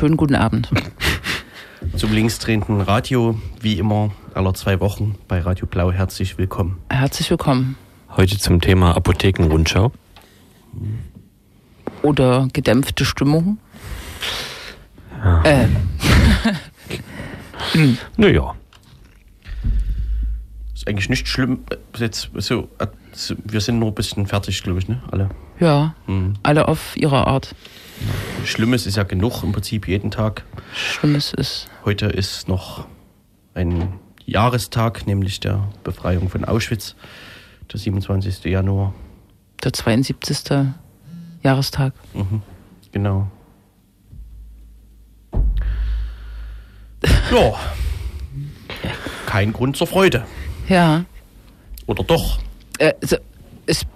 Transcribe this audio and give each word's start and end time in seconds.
Schönen 0.00 0.16
guten 0.16 0.34
Abend. 0.34 0.70
Zum 1.98 2.14
linksdrehenden 2.14 2.80
Radio, 2.80 3.38
wie 3.60 3.78
immer, 3.78 4.10
aller 4.32 4.54
zwei 4.54 4.80
Wochen 4.80 5.16
bei 5.28 5.40
Radio 5.40 5.66
Blau. 5.66 5.92
Herzlich 5.92 6.38
willkommen. 6.38 6.78
Herzlich 6.88 7.28
willkommen. 7.28 7.76
Heute 8.16 8.38
zum 8.38 8.62
Thema 8.62 8.96
Apothekenrundschau. 8.96 9.92
Oder 12.00 12.48
gedämpfte 12.50 13.04
Stimmung. 13.04 13.58
Ja. 15.22 15.42
Äh. 15.44 15.68
naja. 18.16 18.54
Ist 20.72 20.88
eigentlich 20.88 21.10
nicht 21.10 21.28
schlimm. 21.28 21.58
Jetzt 21.98 22.30
so, 22.38 22.68
wir 23.44 23.60
sind 23.60 23.78
nur 23.78 23.88
ein 23.88 23.94
bisschen 23.94 24.26
fertig, 24.26 24.62
glaube 24.62 24.78
ich, 24.78 24.88
ne? 24.88 25.02
Alle. 25.10 25.28
Ja, 25.58 25.94
hm. 26.06 26.36
alle 26.42 26.68
auf 26.68 26.96
ihre 26.96 27.26
Art. 27.26 27.54
Schlimmes 28.44 28.86
ist 28.86 28.96
ja 28.96 29.02
genug 29.02 29.42
im 29.42 29.52
Prinzip 29.52 29.86
jeden 29.88 30.10
Tag. 30.10 30.44
Schlimmes 30.74 31.32
ist. 31.32 31.68
Heute 31.84 32.06
ist 32.06 32.48
noch 32.48 32.86
ein 33.54 33.98
Jahrestag, 34.24 35.06
nämlich 35.06 35.40
der 35.40 35.68
Befreiung 35.84 36.28
von 36.28 36.44
Auschwitz, 36.44 36.94
der 37.72 37.80
27. 37.80 38.44
Januar. 38.44 38.94
Der 39.62 39.72
72. 39.72 40.66
Jahrestag. 41.42 41.92
Mhm, 42.14 42.42
genau. 42.92 43.30
Ja. 47.30 47.54
Kein 49.26 49.52
Grund 49.52 49.76
zur 49.76 49.86
Freude. 49.86 50.26
Ja. 50.68 51.04
Oder 51.86 52.02
doch? 52.02 52.40
Äh, 52.78 52.92
so, 53.02 53.16
es, 53.66 53.86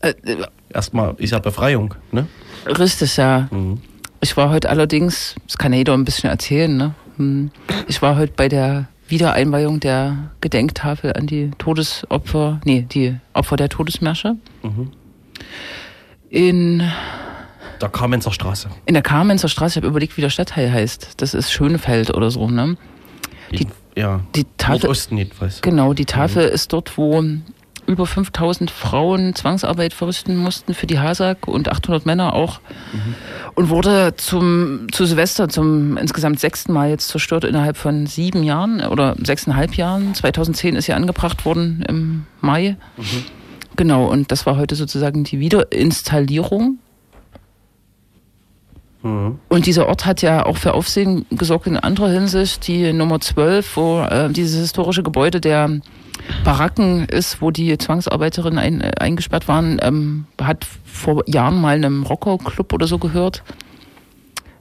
äh, 0.00 0.10
äh, 0.10 0.46
Erstmal 0.72 1.14
ist 1.18 1.30
ja 1.30 1.38
Befreiung, 1.38 1.94
ne? 2.10 2.26
Richtig, 2.66 3.16
ja. 3.16 3.48
Mhm. 3.50 3.80
Ich 4.20 4.36
war 4.36 4.50
heute 4.50 4.70
allerdings, 4.70 5.34
das 5.46 5.58
kann 5.58 5.72
jeder 5.72 5.94
ein 5.94 6.04
bisschen 6.04 6.30
erzählen, 6.30 6.76
ne? 6.76 6.94
Hm. 7.16 7.50
Ich 7.88 8.00
war 8.02 8.16
heute 8.16 8.32
bei 8.36 8.48
der 8.48 8.88
Wiedereinweihung 9.08 9.80
der 9.80 10.30
Gedenktafel 10.40 11.12
an 11.12 11.26
die 11.26 11.50
Todesopfer, 11.58 12.60
nee, 12.64 12.86
die 12.90 13.16
Opfer 13.34 13.56
der 13.56 13.68
Todesmärsche. 13.68 14.36
Mhm. 14.62 14.90
In 16.30 16.82
der 17.80 17.88
Kamenzer 17.88 18.32
Straße. 18.32 18.70
In 18.86 18.94
der 18.94 19.02
Kamenzer 19.02 19.48
Straße, 19.48 19.72
ich 19.72 19.76
habe 19.82 19.88
überlegt, 19.88 20.16
wie 20.16 20.22
der 20.22 20.30
Stadtteil 20.30 20.72
heißt. 20.72 21.20
Das 21.20 21.34
ist 21.34 21.52
Schönefeld 21.52 22.14
oder 22.14 22.30
so, 22.30 22.48
ne? 22.48 22.76
Die, 23.50 23.66
ja, 23.96 24.20
die 24.34 24.46
Tafel, 24.56 24.80
Nordosten 24.80 25.18
jedenfalls. 25.18 25.60
Genau, 25.60 25.92
die 25.92 26.06
Tafel 26.06 26.46
mhm. 26.46 26.54
ist 26.54 26.72
dort, 26.72 26.96
wo 26.96 27.22
über 27.86 28.06
5000 28.06 28.70
Frauen 28.70 29.34
Zwangsarbeit 29.34 29.92
verrichten 29.92 30.36
mussten 30.36 30.74
für 30.74 30.86
die 30.86 30.98
Hasag 30.98 31.48
und 31.48 31.68
800 31.68 32.06
Männer 32.06 32.34
auch. 32.34 32.60
Mhm. 32.92 33.14
Und 33.54 33.68
wurde 33.68 34.14
zum, 34.16 34.86
zu 34.92 35.04
Silvester 35.04 35.48
zum 35.48 35.96
insgesamt 35.96 36.40
sechsten 36.40 36.72
Mal 36.72 36.90
jetzt 36.90 37.08
zerstört 37.08 37.44
innerhalb 37.44 37.76
von 37.76 38.06
sieben 38.06 38.42
Jahren 38.42 38.80
oder 38.80 39.16
sechseinhalb 39.22 39.74
Jahren. 39.74 40.14
2010 40.14 40.76
ist 40.76 40.86
sie 40.86 40.92
angebracht 40.92 41.44
worden 41.44 41.84
im 41.88 42.26
Mai. 42.40 42.76
Mhm. 42.96 43.24
Genau, 43.76 44.06
und 44.06 44.30
das 44.30 44.46
war 44.46 44.56
heute 44.56 44.74
sozusagen 44.74 45.24
die 45.24 45.40
Wiederinstallierung. 45.40 46.78
Mhm. 49.02 49.38
Und 49.48 49.66
dieser 49.66 49.88
Ort 49.88 50.06
hat 50.06 50.22
ja 50.22 50.46
auch 50.46 50.56
für 50.56 50.74
Aufsehen 50.74 51.26
gesorgt 51.30 51.66
in 51.66 51.76
anderer 51.76 52.08
Hinsicht. 52.08 52.66
Die 52.68 52.92
Nummer 52.92 53.20
12, 53.20 53.76
wo 53.76 54.00
äh, 54.02 54.30
dieses 54.30 54.60
historische 54.60 55.02
Gebäude 55.02 55.40
der 55.40 55.80
Baracken 56.44 57.06
ist, 57.06 57.42
wo 57.42 57.50
die 57.50 57.76
Zwangsarbeiterinnen 57.76 58.58
ein, 58.58 58.80
äh, 58.80 58.92
eingesperrt 59.00 59.48
waren, 59.48 59.78
ähm, 59.82 60.26
hat 60.40 60.66
vor 60.84 61.22
Jahren 61.26 61.60
mal 61.60 61.74
einem 61.74 62.04
Rockerclub 62.04 62.72
oder 62.72 62.86
so 62.86 62.98
gehört, 62.98 63.42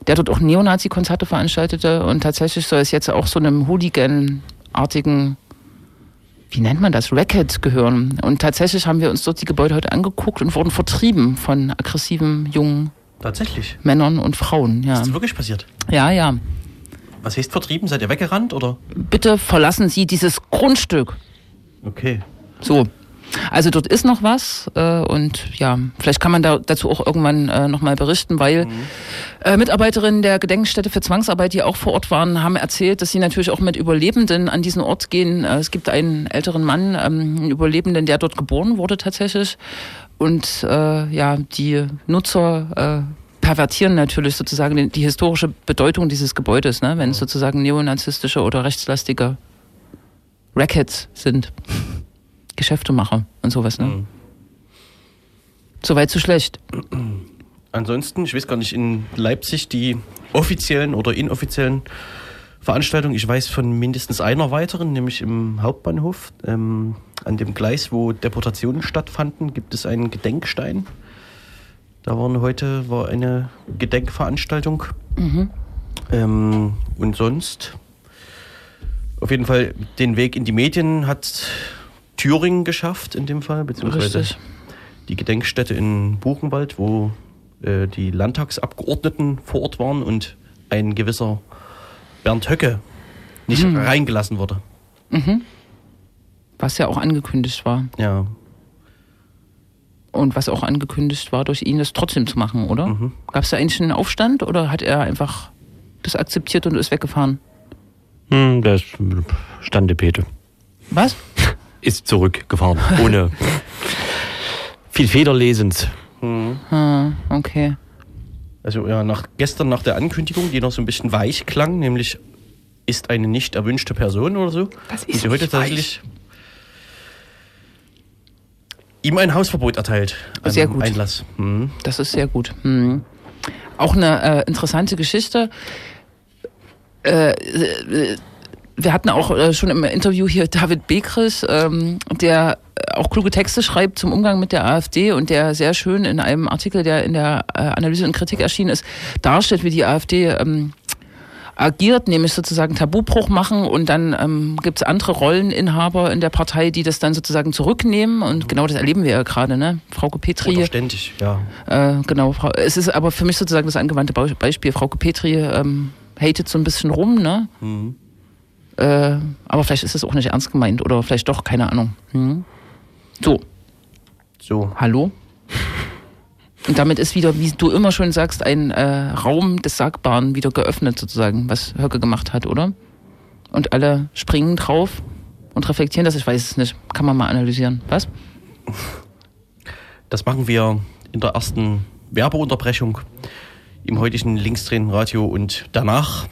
der 0.08 0.16
dort 0.16 0.30
auch 0.30 0.40
Neonazi-Konzerte 0.40 1.26
veranstaltete 1.26 2.04
und 2.04 2.22
tatsächlich 2.22 2.66
soll 2.66 2.80
es 2.80 2.92
jetzt 2.92 3.10
auch 3.10 3.28
so 3.28 3.40
einem 3.40 3.68
Hooligan-artigen 3.68 5.38
wie 6.54 6.60
nennt 6.60 6.82
man 6.82 6.92
das, 6.92 7.14
Racket 7.14 7.62
gehören. 7.62 8.20
Und 8.22 8.42
tatsächlich 8.42 8.86
haben 8.86 9.00
wir 9.00 9.10
uns 9.10 9.24
dort 9.24 9.40
die 9.40 9.46
Gebäude 9.46 9.74
heute 9.74 9.94
angeguckt 9.94 10.42
und 10.42 10.54
wurden 10.54 10.70
vertrieben 10.70 11.38
von 11.38 11.72
aggressiven 11.72 12.50
jungen 12.52 12.92
Tatsächlich. 13.22 13.78
Männern 13.84 14.20
und 14.20 14.36
Frauen. 14.36 14.84
Ja. 14.84 14.94
Ist 14.94 15.02
das 15.02 15.14
wirklich 15.14 15.36
passiert? 15.36 15.66
Ja, 15.90 16.12
ja. 16.12 16.36
Was 17.22 17.38
heißt 17.38 17.52
vertrieben? 17.52 17.88
Seid 17.88 18.02
ihr 18.02 18.10
weggerannt 18.10 18.54
oder? 18.54 18.78
Bitte 18.96 19.38
verlassen 19.38 19.90
Sie 19.90 20.08
dieses 20.08 20.42
Grundstück. 20.50 21.16
Okay. 21.84 22.22
So. 22.60 22.88
Also 23.50 23.70
dort 23.70 23.88
ist 23.88 24.04
noch 24.04 24.24
was 24.24 24.70
äh, 24.76 25.00
und 25.00 25.58
ja, 25.58 25.80
vielleicht 26.00 26.20
kann 26.20 26.32
man 26.32 26.42
da 26.42 26.58
dazu 26.60 26.90
auch 26.90 27.06
irgendwann 27.06 27.48
äh, 27.48 27.68
nochmal 27.70 27.96
berichten, 27.96 28.40
weil 28.40 28.66
mhm. 28.66 28.72
äh, 29.46 29.56
Mitarbeiterinnen 29.56 30.22
der 30.22 30.38
Gedenkstätte 30.38 30.90
für 30.90 31.00
Zwangsarbeit, 31.00 31.54
die 31.54 31.64
auch 31.64 31.78
vor 31.78 31.94
Ort 31.94 32.12
waren, 32.12 32.44
haben 32.44 32.58
erzählt, 32.58 33.02
dass 33.02 33.12
sie 33.12 33.20
natürlich 33.20 33.50
auch 33.50 33.60
mit 33.60 33.78
Überlebenden 33.78 34.50
an 34.50 34.62
diesen 34.62 34.82
Ort 34.82 35.10
gehen. 35.10 35.46
Äh, 35.46 35.60
es 35.60 35.72
gibt 35.72 35.88
einen 35.88 36.28
älteren 36.28 36.64
Mann, 36.64 36.96
ähm, 36.96 37.38
einen 37.38 37.52
Überlebenden, 37.52 38.06
der 38.06 38.18
dort 38.18 38.38
geboren 38.38 38.78
wurde 38.78 38.98
tatsächlich. 38.98 39.58
Und 40.22 40.62
äh, 40.62 41.08
ja, 41.08 41.36
die 41.36 41.88
Nutzer 42.06 43.08
äh, 43.10 43.44
pervertieren 43.44 43.96
natürlich 43.96 44.36
sozusagen 44.36 44.76
die, 44.76 44.88
die 44.88 45.02
historische 45.02 45.48
Bedeutung 45.66 46.10
dieses 46.10 46.36
Gebäudes, 46.36 46.84
ne? 46.84 46.96
wenn 47.00 47.10
es 47.10 47.18
sozusagen 47.18 47.64
neonazistische 47.64 48.44
oder 48.44 48.64
rechtslastige 48.64 49.38
Rackets 50.56 51.10
sind. 51.16 51.52
Geschäftemacher 52.56 53.26
und 53.42 53.50
sowas. 53.50 53.80
Ne? 53.80 53.86
Mhm. 53.86 54.08
Soweit 55.82 56.12
so 56.12 56.20
schlecht. 56.20 56.60
Ansonsten, 57.72 58.26
ich 58.26 58.36
weiß 58.36 58.46
gar 58.46 58.58
nicht, 58.58 58.74
in 58.74 59.08
Leipzig 59.16 59.70
die 59.70 59.98
offiziellen 60.34 60.94
oder 60.94 61.16
inoffiziellen 61.16 61.82
Veranstaltungen, 62.62 63.16
ich 63.16 63.28
weiß 63.28 63.48
von 63.48 63.72
mindestens 63.80 64.22
einer 64.22 64.52
weiteren, 64.52 64.94
nämlich 64.94 65.22
im 65.22 65.64
Hauptbahnhof. 65.64 66.32
Ähm, 66.46 66.96
an 67.26 67.38
dem 67.38 67.56
Gleis, 67.56 67.92
wo 67.92 68.12
Deportationen 68.12 68.84
stattfanden, 68.84 69.54
gibt 69.54 69.74
es 69.74 69.88
einen 69.88 70.12
Gedenkstein. 70.12 70.86
Da 72.04 72.18
waren 72.18 72.40
heute 72.40 72.88
war 72.88 73.10
eine 73.10 73.50
Gedenkveranstaltung. 73.80 74.84
Mhm. 75.18 75.50
Ähm, 76.12 76.74
und 76.98 77.16
sonst 77.16 77.78
auf 79.20 79.32
jeden 79.32 79.46
Fall 79.46 79.74
den 79.98 80.16
Weg 80.16 80.36
in 80.36 80.46
die 80.46 80.52
Medien 80.52 81.08
hat 81.08 81.48
Thüringen 82.18 82.64
geschafft 82.64 83.16
in 83.16 83.26
dem 83.26 83.42
Fall, 83.42 83.64
beziehungsweise 83.64 84.20
Richtig. 84.20 84.38
die 85.10 85.16
Gedenkstätte 85.16 85.74
in 85.74 86.20
Buchenwald, 86.20 86.78
wo 86.78 87.12
äh, 87.64 87.88
die 87.88 88.12
Landtagsabgeordneten 88.12 89.40
vor 89.44 89.62
Ort 89.62 89.80
waren 89.80 90.04
und 90.04 90.38
ein 90.70 90.96
gewisser 90.96 91.42
Bernd 92.24 92.50
Höcke 92.50 92.80
nicht 93.48 93.64
mhm. 93.64 93.78
reingelassen 93.78 94.38
wurde. 94.38 94.62
Mhm. 95.10 95.42
Was 96.58 96.78
ja 96.78 96.88
auch 96.88 96.98
angekündigt 96.98 97.66
war. 97.66 97.86
Ja. 97.98 98.26
Und 100.12 100.36
was 100.36 100.50
auch 100.50 100.64
angekündigt 100.64 101.32
war, 101.32 101.44
durch 101.46 101.62
ihn 101.62 101.78
das 101.78 101.94
trotzdem 101.94 102.28
zu 102.28 102.38
machen, 102.38 102.68
oder? 102.68 102.88
Mhm. 102.88 103.14
Gab 103.32 103.44
es 103.44 103.50
da 103.50 103.58
eigentlich 103.58 103.82
einen 103.82 103.92
Aufstand 103.92 104.44
oder 104.44 104.70
hat 104.72 104.82
er 104.82 105.00
einfach 105.00 105.52
das 106.04 106.16
akzeptiert 106.16 106.66
und 106.66 106.76
ist 106.76 106.92
weggefahren? 106.92 107.40
Hm, 108.30 108.62
das 108.62 108.84
stand 109.62 109.96
Pete. 109.98 110.24
Was? 110.90 111.16
Ist 111.82 112.08
zurückgefahren, 112.08 112.78
ohne 113.04 113.32
viel 114.92 115.08
Federlesens. 115.08 115.88
Hm. 116.20 116.60
Ah, 116.70 117.12
okay. 117.30 117.76
Also 118.64 118.88
ja, 118.88 119.04
nach, 119.04 119.28
gestern 119.38 119.70
nach 119.70 119.84
der 119.84 119.96
Ankündigung, 119.96 120.52
die 120.52 120.60
noch 120.60 120.72
so 120.72 120.82
ein 120.82 120.86
bisschen 120.86 121.12
weich 121.12 121.46
klang, 121.46 121.80
nämlich 121.80 122.20
ist 122.86 123.10
eine 123.10 123.28
nicht 123.28 123.56
erwünschte 123.56 123.94
Person 123.94 124.38
oder 124.38 124.52
so. 124.52 124.70
Das 124.90 125.04
ist 125.04 125.22
sie 125.22 125.30
heute 125.30 125.48
tatsächlich 125.48 126.02
ihm 129.04 129.18
ein 129.18 129.34
Hausverbot 129.34 129.78
erteilt. 129.78 130.16
Sehr 130.46 130.68
gut. 130.68 130.84
Einlass. 130.84 131.26
Hm. 131.38 131.72
Das 131.84 132.00
ist 132.00 132.12
sehr 132.12 132.28
gut. 132.28 132.54
Hm. 132.62 133.04
Auch 133.78 133.96
eine 133.96 134.22
äh, 134.22 134.44
interessante 134.48 134.96
Geschichte. 134.96 135.50
Äh, 137.04 137.32
äh, 137.32 138.18
wir 138.84 138.94
hatten 138.94 139.10
auch 139.10 139.32
äh, 139.32 139.54
schon 139.54 139.70
im 139.70 139.84
Interview 139.84 140.28
hier 140.28 140.48
David 140.48 140.88
Bekris, 140.88 141.46
ähm, 141.48 142.00
der 142.10 142.58
auch 142.96 143.10
kluge 143.10 143.30
Texte 143.30 143.62
schreibt 143.62 144.00
zum 144.00 144.12
Umgang 144.12 144.40
mit 144.40 144.52
der 144.52 144.66
AfD 144.66 145.12
und 145.12 145.30
der 145.30 145.56
sehr 145.56 145.74
schön 145.74 146.06
in 146.06 146.20
einem 146.20 146.48
Artikel, 146.48 146.84
der 146.84 147.04
in 147.04 147.14
der 147.14 147.46
äh, 147.54 147.62
Analyse 147.62 148.06
und 148.06 148.12
Kritik 148.12 148.40
erschienen 148.40 148.70
ist, 148.70 148.84
darstellt, 149.22 149.64
wie 149.64 149.70
die 149.70 149.86
AfD 149.86 150.28
ähm, 150.28 150.74
agiert, 151.56 152.08
nämlich 152.08 152.34
sozusagen 152.34 152.76
Tabubruch 152.76 153.30
machen 153.30 153.66
und 153.66 153.90
dann 153.90 154.16
ähm, 154.20 154.58
gibt 154.64 154.80
es 154.80 154.84
andere 154.84 155.12
Rolleninhaber 155.12 156.12
in 156.12 156.22
der 156.22 156.30
Partei, 156.30 156.72
die 156.72 156.84
das 156.84 157.00
dann 157.00 157.14
sozusagen 157.14 157.54
zurücknehmen 157.54 158.22
und 158.24 158.50
genau 158.50 158.66
das 158.68 158.78
erleben 158.78 159.04
wir 159.04 159.12
ja 159.12 159.24
gerade, 159.24 159.58
ne? 159.58 159.80
Frau 159.92 160.10
Petri. 160.10 160.66
Ständig, 160.66 161.14
ja. 161.20 161.40
Äh, 161.68 162.02
genau, 162.08 162.34
es 162.56 162.78
ist 162.78 162.90
aber 162.90 163.12
für 163.12 163.26
mich 163.26 163.38
sozusagen 163.38 163.68
das 163.68 163.76
angewandte 163.76 164.14
Beispiel. 164.14 164.72
Frau 164.72 164.88
Petri 164.88 165.36
ähm, 165.36 165.92
hatet 166.20 166.50
so 166.50 166.58
ein 166.58 166.64
bisschen 166.64 166.90
rum, 166.90 167.16
ne? 167.16 167.48
Mhm. 167.60 167.96
Äh, 168.78 169.18
aber 169.48 169.64
vielleicht 169.64 169.84
ist 169.84 169.96
es 169.96 170.04
auch 170.04 170.14
nicht 170.14 170.28
ernst 170.28 170.52
gemeint 170.52 170.84
oder 170.84 171.04
vielleicht 171.04 171.28
doch, 171.28 171.44
keine 171.44 171.72
Ahnung. 171.72 171.94
Hm. 172.12 172.46
So. 173.22 173.40
So. 174.40 174.72
Hallo? 174.76 175.12
Und 176.68 176.78
damit 176.78 177.00
ist 177.00 177.16
wieder, 177.16 177.38
wie 177.40 177.52
du 177.52 177.72
immer 177.72 177.92
schon 177.92 178.12
sagst, 178.12 178.46
ein 178.46 178.72
äh, 178.72 179.12
Raum 179.12 179.62
des 179.62 179.78
Sagbaren 179.78 180.36
wieder 180.36 180.52
geöffnet 180.52 181.00
sozusagen, 181.00 181.50
was 181.50 181.74
Höcke 181.78 182.00
gemacht 182.00 182.34
hat, 182.34 182.46
oder? 182.46 182.74
Und 183.52 183.74
alle 183.74 184.10
springen 184.14 184.56
drauf 184.56 185.02
und 185.54 185.68
reflektieren 185.68 186.06
das. 186.06 186.16
Ich 186.16 186.26
weiß 186.26 186.52
es 186.52 186.58
nicht. 186.58 186.76
Kann 186.94 187.06
man 187.06 187.18
mal 187.18 187.28
analysieren. 187.28 187.82
Was? 187.90 188.08
Das 190.10 190.26
machen 190.26 190.48
wir 190.48 190.80
in 191.12 191.20
der 191.20 191.32
ersten 191.32 191.86
Werbeunterbrechung 192.12 193.00
im 193.84 194.00
heutigen 194.00 194.38
Linkstränenradio 194.38 195.26
und 195.26 195.66
danach 195.72 196.28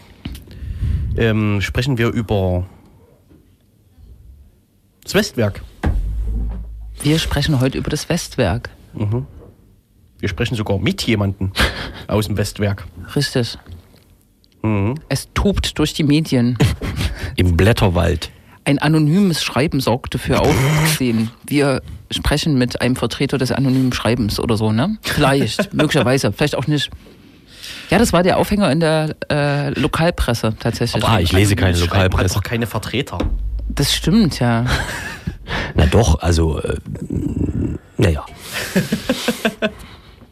ähm, 1.17 1.61
sprechen 1.61 1.97
wir 1.97 2.09
über 2.09 2.65
das 5.03 5.15
Westwerk. 5.15 5.61
Wir 7.01 7.19
sprechen 7.19 7.59
heute 7.59 7.77
über 7.77 7.89
das 7.89 8.09
Westwerk. 8.09 8.69
Mhm. 8.93 9.25
Wir 10.19 10.29
sprechen 10.29 10.55
sogar 10.55 10.79
mit 10.79 11.01
jemandem 11.03 11.51
aus 12.07 12.27
dem 12.27 12.37
Westwerk. 12.37 12.85
Richtig. 13.15 13.57
Mhm. 14.61 14.95
Es 15.07 15.29
tobt 15.33 15.79
durch 15.79 15.93
die 15.93 16.03
Medien. 16.03 16.57
Im 17.35 17.55
Blätterwald. 17.55 18.31
Ein 18.65 18.79
anonymes 18.79 19.41
Schreiben 19.41 19.79
sorgte 19.79 20.17
für 20.19 20.41
Aufsehen. 20.41 21.31
Wir 21.47 21.81
sprechen 22.11 22.57
mit 22.57 22.81
einem 22.81 22.95
Vertreter 22.95 23.37
des 23.37 23.51
anonymen 23.51 23.93
Schreibens 23.93 24.39
oder 24.39 24.57
so, 24.57 24.71
ne? 24.71 24.97
Vielleicht, 25.01 25.73
möglicherweise, 25.73 26.31
vielleicht 26.33 26.55
auch 26.55 26.67
nicht. 26.67 26.91
Ja, 27.89 27.97
das 27.97 28.13
war 28.13 28.21
der 28.23 28.37
Aufhänger 28.37 28.71
in 28.71 28.79
der 28.79 29.15
äh, 29.31 29.69
Lokalpresse 29.79 30.53
tatsächlich. 30.59 31.03
Aber 31.03 31.13
ah, 31.13 31.19
ich 31.19 31.31
lese 31.31 31.55
keine 31.55 31.77
Lokalpresse. 31.77 32.35
doch 32.35 32.43
keine 32.43 32.67
Vertreter. 32.67 33.17
Das 33.67 33.93
stimmt, 33.93 34.39
ja. 34.39 34.65
Na 35.75 35.85
doch, 35.87 36.19
also, 36.21 36.59
äh, 36.61 36.77
naja. 37.97 38.25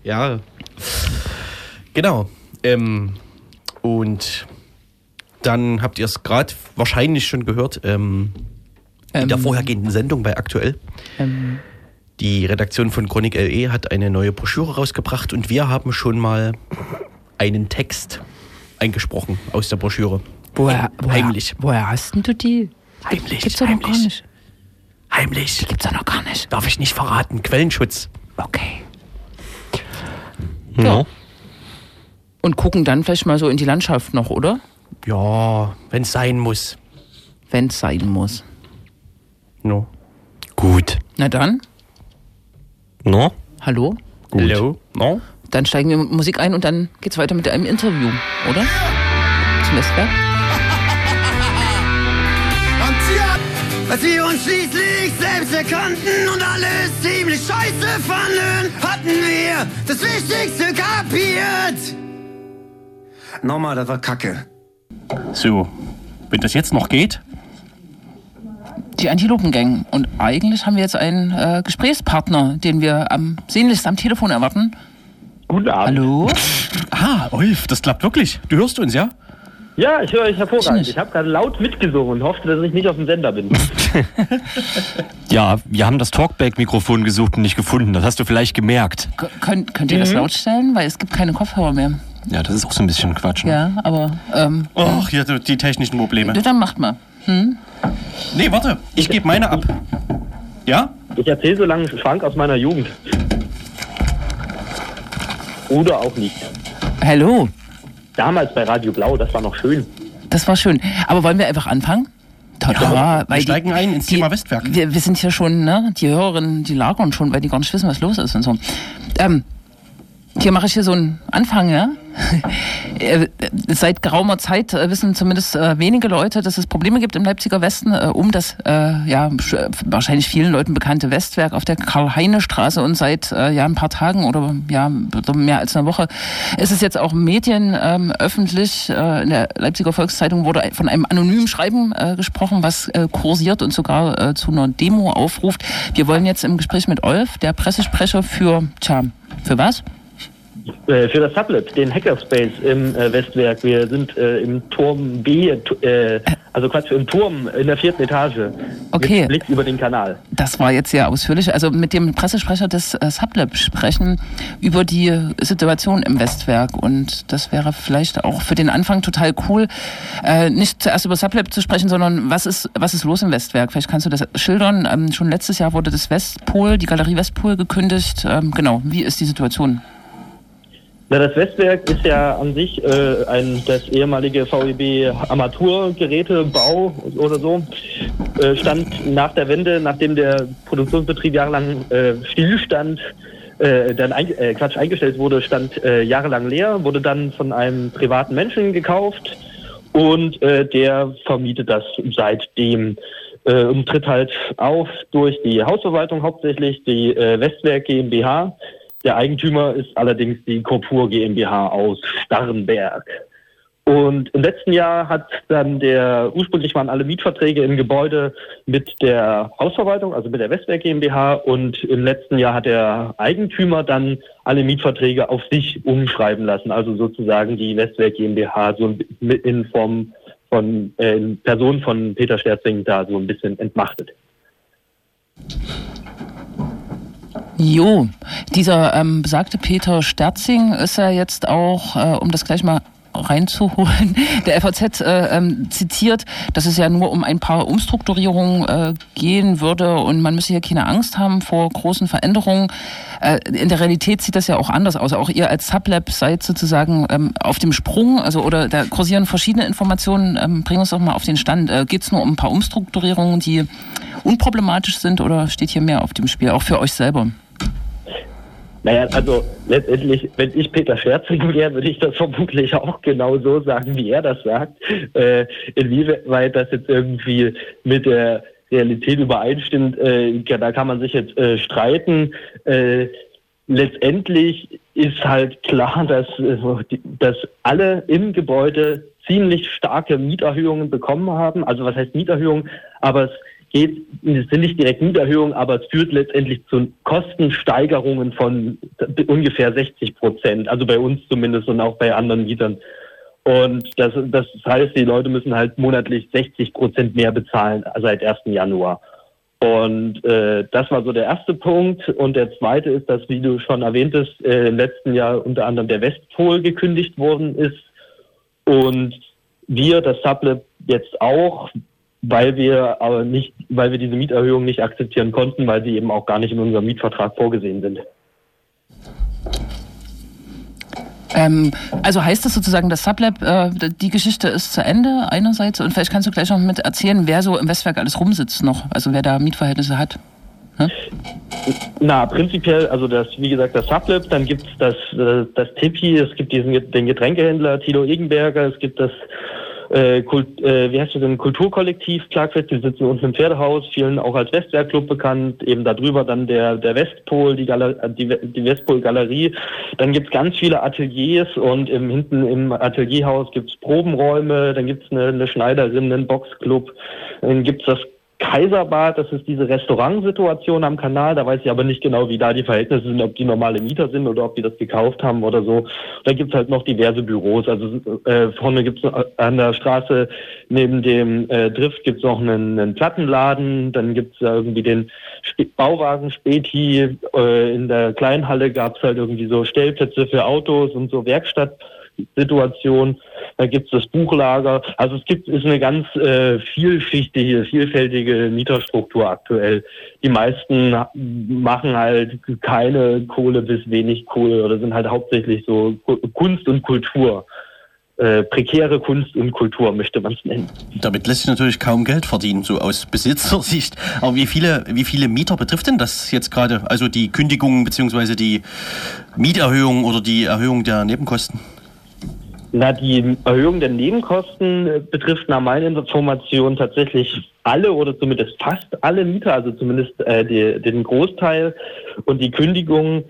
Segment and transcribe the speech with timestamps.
[0.04, 0.40] Ja.
[1.94, 2.30] Genau.
[2.64, 3.16] Ähm,
[3.82, 4.48] und
[5.42, 8.32] dann habt ihr es gerade wahrscheinlich schon gehört ähm,
[9.14, 9.44] in der Ähm.
[9.44, 10.80] vorhergehenden Sendung bei Aktuell.
[11.20, 11.60] Ähm,
[12.22, 16.54] Die Redaktion von Chronik LE hat eine neue Broschüre rausgebracht und wir haben schon mal
[17.38, 18.22] einen Text
[18.80, 20.22] eingesprochen aus der Broschüre.
[20.56, 21.56] woher, woher, Heimlich.
[21.60, 22.70] Woher hast denn du die?
[23.06, 24.04] Heimlich, Gibt's doch noch gar heimlich.
[24.04, 24.24] nicht.
[25.14, 25.66] Heimlich.
[25.68, 26.52] Gibt's doch noch gar nicht.
[26.52, 27.42] Darf ich nicht verraten.
[27.44, 28.10] Quellenschutz.
[28.38, 28.82] Okay.
[30.78, 31.06] Ja.
[32.42, 34.60] Und gucken dann vielleicht mal so in die Landschaft noch, oder?
[35.06, 36.78] Ja, wenn es sein muss.
[37.50, 38.44] Wenn's sein muss.
[39.64, 39.88] No.
[40.56, 40.98] Gut.
[41.18, 41.62] Na dann,
[43.04, 43.32] No?
[43.62, 43.96] hallo?
[44.30, 44.42] Gut.
[44.42, 44.80] Hello?
[44.96, 45.22] No?
[45.52, 48.10] Dann steigen wir mit Musik ein und dann geht's weiter mit einem Interview,
[48.50, 48.66] oder?
[49.66, 50.10] Zum Westwerk?
[53.90, 60.74] Als wir uns schließlich selbst erkannten und alles ziemlich scheiße fanden, hatten wir das Wichtigste
[60.74, 61.96] kapiert.
[63.44, 64.46] Nochmal, das war Kacke.
[65.32, 65.70] So,
[66.30, 67.22] wenn das jetzt noch geht.
[69.00, 69.86] Die Antilopengang.
[69.92, 74.76] Und eigentlich haben wir jetzt einen äh, Gesprächspartner, den wir am sehnlichst am Telefon erwarten.
[75.48, 75.98] Guten Abend.
[76.00, 76.30] Hallo?
[76.92, 78.40] Ah, Ulf, das klappt wirklich.
[78.50, 79.10] Du hörst uns, ja?
[79.78, 80.88] Ja, ich höre euch hervorragend.
[80.88, 83.50] Ich- habe gerade laut mitgesungen und hoffte, dass ich nicht auf dem Sender bin.
[85.30, 87.92] Ja, wir haben das Talkback-Mikrofon gesucht und nicht gefunden.
[87.94, 89.10] Das hast du vielleicht gemerkt.
[89.18, 90.74] K könnt, könnt ihr das laut stellen?
[90.74, 91.92] Weil es gibt keine Kopfhörer mehr.
[92.28, 93.44] Ja, das ist auch so ein bisschen Quatsch.
[93.44, 93.52] ne?
[93.52, 96.32] Ja, aber ähm, Ach, hier die die technischen Probleme.
[96.34, 96.96] dann macht mal.
[97.28, 99.64] Nee, warte, ich gebe meine ab.
[100.66, 100.90] Ja?
[101.18, 102.88] Ich erzähle so lange Frank aus meiner Jugend.
[105.70, 106.36] Oder auch nicht.
[107.04, 107.50] Hallo?
[108.16, 109.86] Damals bei Radio Blau, das war noch schön.
[110.30, 110.82] Das war schön.
[111.08, 112.08] Aber wollen wir einfach anfangen?
[112.60, 114.64] Tada, wir steigen ein ins Thema Westwerk.
[114.74, 115.94] Wir, wir sind hier schon, ne?
[115.96, 118.58] Die Hörerinnen, die lagern schon, weil die gar nicht wissen, was los ist und so.
[119.20, 119.44] Ähm,
[120.40, 121.90] hier mache ich hier so einen Anfang, ja?
[123.00, 123.28] Äh,
[123.68, 127.62] Seit geraumer Zeit äh, wissen zumindest äh, wenige Leute, dass es Probleme gibt im Leipziger
[127.62, 133.30] Westen um das ja sch- wahrscheinlich vielen Leuten bekannte Westwerk auf der Karl-Heine-Straße und seit
[133.30, 134.90] ja ein paar Tagen oder ja
[135.36, 136.08] mehr als einer Woche
[136.58, 141.48] ist es jetzt auch Medien ähm, öffentlich in der Leipziger Volkszeitung wurde von einem anonymen
[141.48, 145.64] Schreiben gesprochen, was kursiert und sogar zu einer Demo aufruft.
[145.94, 149.04] Wir wollen jetzt im Gespräch mit Olf, der Pressesprecher für tja,
[149.44, 149.84] für was?
[150.88, 153.64] Äh, für das Sublab, den Hackerspace im äh, Westwerk.
[153.64, 156.20] Wir sind äh, im Turm B, äh,
[156.54, 158.52] also Quatsch, im Turm in der vierten Etage.
[158.92, 159.22] Okay.
[159.22, 160.18] Mit Blick über den Kanal.
[160.32, 161.54] Das war jetzt sehr ausführlich.
[161.54, 164.20] Also mit dem Pressesprecher des äh, Sublab sprechen
[164.60, 166.76] über die Situation im Westwerk.
[166.82, 169.68] Und das wäre vielleicht auch für den Anfang total cool,
[170.24, 173.72] äh, nicht zuerst über Sublab zu sprechen, sondern was ist, was ist los im Westwerk?
[173.72, 174.88] Vielleicht kannst du das schildern.
[174.92, 178.26] Ähm, schon letztes Jahr wurde das Westpol, die Galerie Westpol gekündigt.
[178.30, 179.82] Ähm, genau, wie ist die Situation?
[181.10, 187.64] Na, das Westwerk ist ja an sich äh, ein das ehemalige VEB Armaturgerätebau oder so.
[188.42, 193.00] Äh, stand nach der Wende, nachdem der Produktionsbetrieb jahrelang äh, stillstand,
[193.60, 197.90] äh, dann ein, äh, Quatsch eingestellt wurde, stand äh, jahrelang leer, wurde dann von einem
[197.90, 199.38] privaten Menschen gekauft
[199.94, 201.84] und äh, der vermietet das
[202.16, 202.98] seitdem
[203.46, 208.58] äh, und tritt halt auf durch die Hausverwaltung hauptsächlich, die äh, Westwerk GmbH.
[209.04, 213.06] Der Eigentümer ist allerdings die Corpur GmbH aus Starrenberg.
[213.88, 218.34] Und im letzten Jahr hat dann der, ursprünglich waren alle Mietverträge im Gebäude
[218.66, 223.84] mit der Hausverwaltung, also mit der Westwerk GmbH und im letzten Jahr hat der Eigentümer
[223.84, 230.14] dann alle Mietverträge auf sich umschreiben lassen, also sozusagen die Westwerk GmbH so in Form
[230.50, 234.12] von, äh, in Person von Peter Sterzing da so ein bisschen entmachtet.
[237.58, 238.08] Jo,
[238.54, 242.82] dieser ähm, besagte Peter Sterzing ist ja jetzt auch, äh, um das gleich mal
[243.16, 248.94] reinzuholen, der FAZ äh, ähm, zitiert, dass es ja nur um ein paar Umstrukturierungen äh,
[249.16, 252.68] gehen würde und man müsse hier keine Angst haben vor großen Veränderungen.
[253.22, 255.14] Äh, in der Realität sieht das ja auch anders aus.
[255.14, 259.66] Auch ihr als Sublab seid sozusagen ähm, auf dem Sprung, also oder da kursieren verschiedene
[259.66, 260.38] Informationen.
[260.42, 261.70] Ähm, bringen uns doch mal auf den Stand.
[261.70, 263.66] Äh, Geht es nur um ein paar Umstrukturierungen, die
[264.24, 267.28] unproblematisch sind oder steht hier mehr auf dem Spiel, auch für euch selber?
[268.84, 273.62] Naja, also letztendlich, wenn ich Peter Scherzing wäre, würde ich das vermutlich auch genau so
[273.62, 274.78] sagen, wie er das sagt.
[275.14, 277.54] Äh, inwieweit das jetzt irgendwie
[277.84, 282.34] mit der Realität übereinstimmt, äh, da kann man sich jetzt äh, streiten.
[282.66, 283.08] Äh,
[283.68, 286.58] letztendlich ist halt klar, dass, äh,
[287.20, 291.64] dass alle im Gebäude ziemlich starke Mieterhöhungen bekommen haben.
[291.64, 292.70] Also was heißt Mieterhöhungen?
[293.02, 293.32] Aber es
[293.72, 298.78] geht, sind nicht direkt Mieterhöhungen, aber es führt letztendlich zu Kostensteigerungen von
[299.28, 300.68] ungefähr 60 Prozent.
[300.68, 302.78] Also bei uns zumindest und auch bei anderen Mietern.
[303.44, 308.40] Und das, das heißt, die Leute müssen halt monatlich 60 Prozent mehr bezahlen seit 1.
[308.46, 309.00] Januar.
[309.60, 312.08] Und äh, das war so der erste Punkt.
[312.10, 315.88] Und der zweite ist, dass, wie du schon erwähntest, äh, im letzten Jahr unter anderem
[315.88, 317.78] der Westpol gekündigt worden ist.
[318.66, 319.16] Und
[319.68, 321.70] wir, das Sublab, jetzt auch,
[322.30, 326.26] weil wir aber nicht, weil wir diese Mieterhöhung nicht akzeptieren konnten, weil sie eben auch
[326.26, 328.00] gar nicht in unserem Mietvertrag vorgesehen sind.
[331.36, 331.72] Ähm,
[332.04, 333.70] also heißt das sozusagen, das Sublab, äh,
[334.02, 337.42] die Geschichte ist zu Ende einerseits und vielleicht kannst du gleich noch mit erzählen, wer
[337.42, 340.20] so im Westwerk alles rumsitzt noch, also wer da Mietverhältnisse hat.
[340.78, 340.90] Hm?
[342.00, 346.34] Na, prinzipiell, also das, wie gesagt, das Sublab, dann gibt's das, äh, das Tipi, es
[346.36, 349.12] gibt diesen, den Getränkehändler Tilo Egenberger, es gibt das
[349.90, 354.20] äh, Kult, äh, wie heißt das denn, Kulturkollektiv Klagfest, die sitzen unten im Pferdehaus, vielen
[354.20, 359.56] auch als Westwerkclub bekannt, eben darüber dann der, der Westpol, die, Galer die, die Westpol-Galerie.
[359.98, 365.28] Dann gibt's ganz viele Ateliers und im, hinten im Atelierhaus gibt's Probenräume, dann gibt's eine,
[365.28, 366.92] eine Schneiderin, einen Boxclub,
[367.42, 368.00] dann gibt's das
[368.40, 372.54] Kaiserbad, das ist diese Restaurantsituation am Kanal, da weiß ich aber nicht genau, wie da
[372.54, 375.64] die Verhältnisse sind, ob die normale Mieter sind oder ob die das gekauft haben oder
[375.64, 375.88] so.
[376.24, 377.68] Da gibt's halt noch diverse Büros.
[377.68, 379.02] Also äh, vorne gibt's
[379.38, 380.30] an der Straße
[380.70, 385.10] neben dem äh, Drift gibt's noch einen, einen Plattenladen, dann gibt's da irgendwie den
[385.42, 391.10] Sp Bauwagen Späti, äh, in der Kleinhalle gab's halt irgendwie so Stellplätze für Autos und
[391.10, 391.78] so Werkstatt.
[392.36, 393.18] Situation.
[393.58, 394.82] Da gibt es das Buchlager.
[394.98, 399.84] Also es gibt ist eine ganz äh, vielschichtige, vielfältige Mieterstruktur aktuell.
[400.24, 405.96] Die meisten machen halt keine Kohle bis wenig Kohle oder sind halt hauptsächlich so
[406.34, 407.46] Kunst und Kultur.
[408.20, 410.68] Äh, prekäre Kunst und Kultur möchte man es nennen.
[411.02, 413.96] Damit lässt sich natürlich kaum Geld verdienen, so aus Besitzersicht.
[414.22, 416.82] Aber wie viele, wie viele Mieter betrifft denn das jetzt gerade?
[416.90, 418.64] Also die Kündigungen beziehungsweise die
[419.36, 421.60] Mieterhöhung oder die Erhöhung der Nebenkosten?
[422.74, 428.88] Na, die Erhöhung der Nebenkosten äh, betrifft nach meiner Information tatsächlich alle oder zumindest fast
[429.02, 431.74] alle Mieter, also zumindest äh, die, den Großteil.
[432.26, 433.24] Und die Kündigung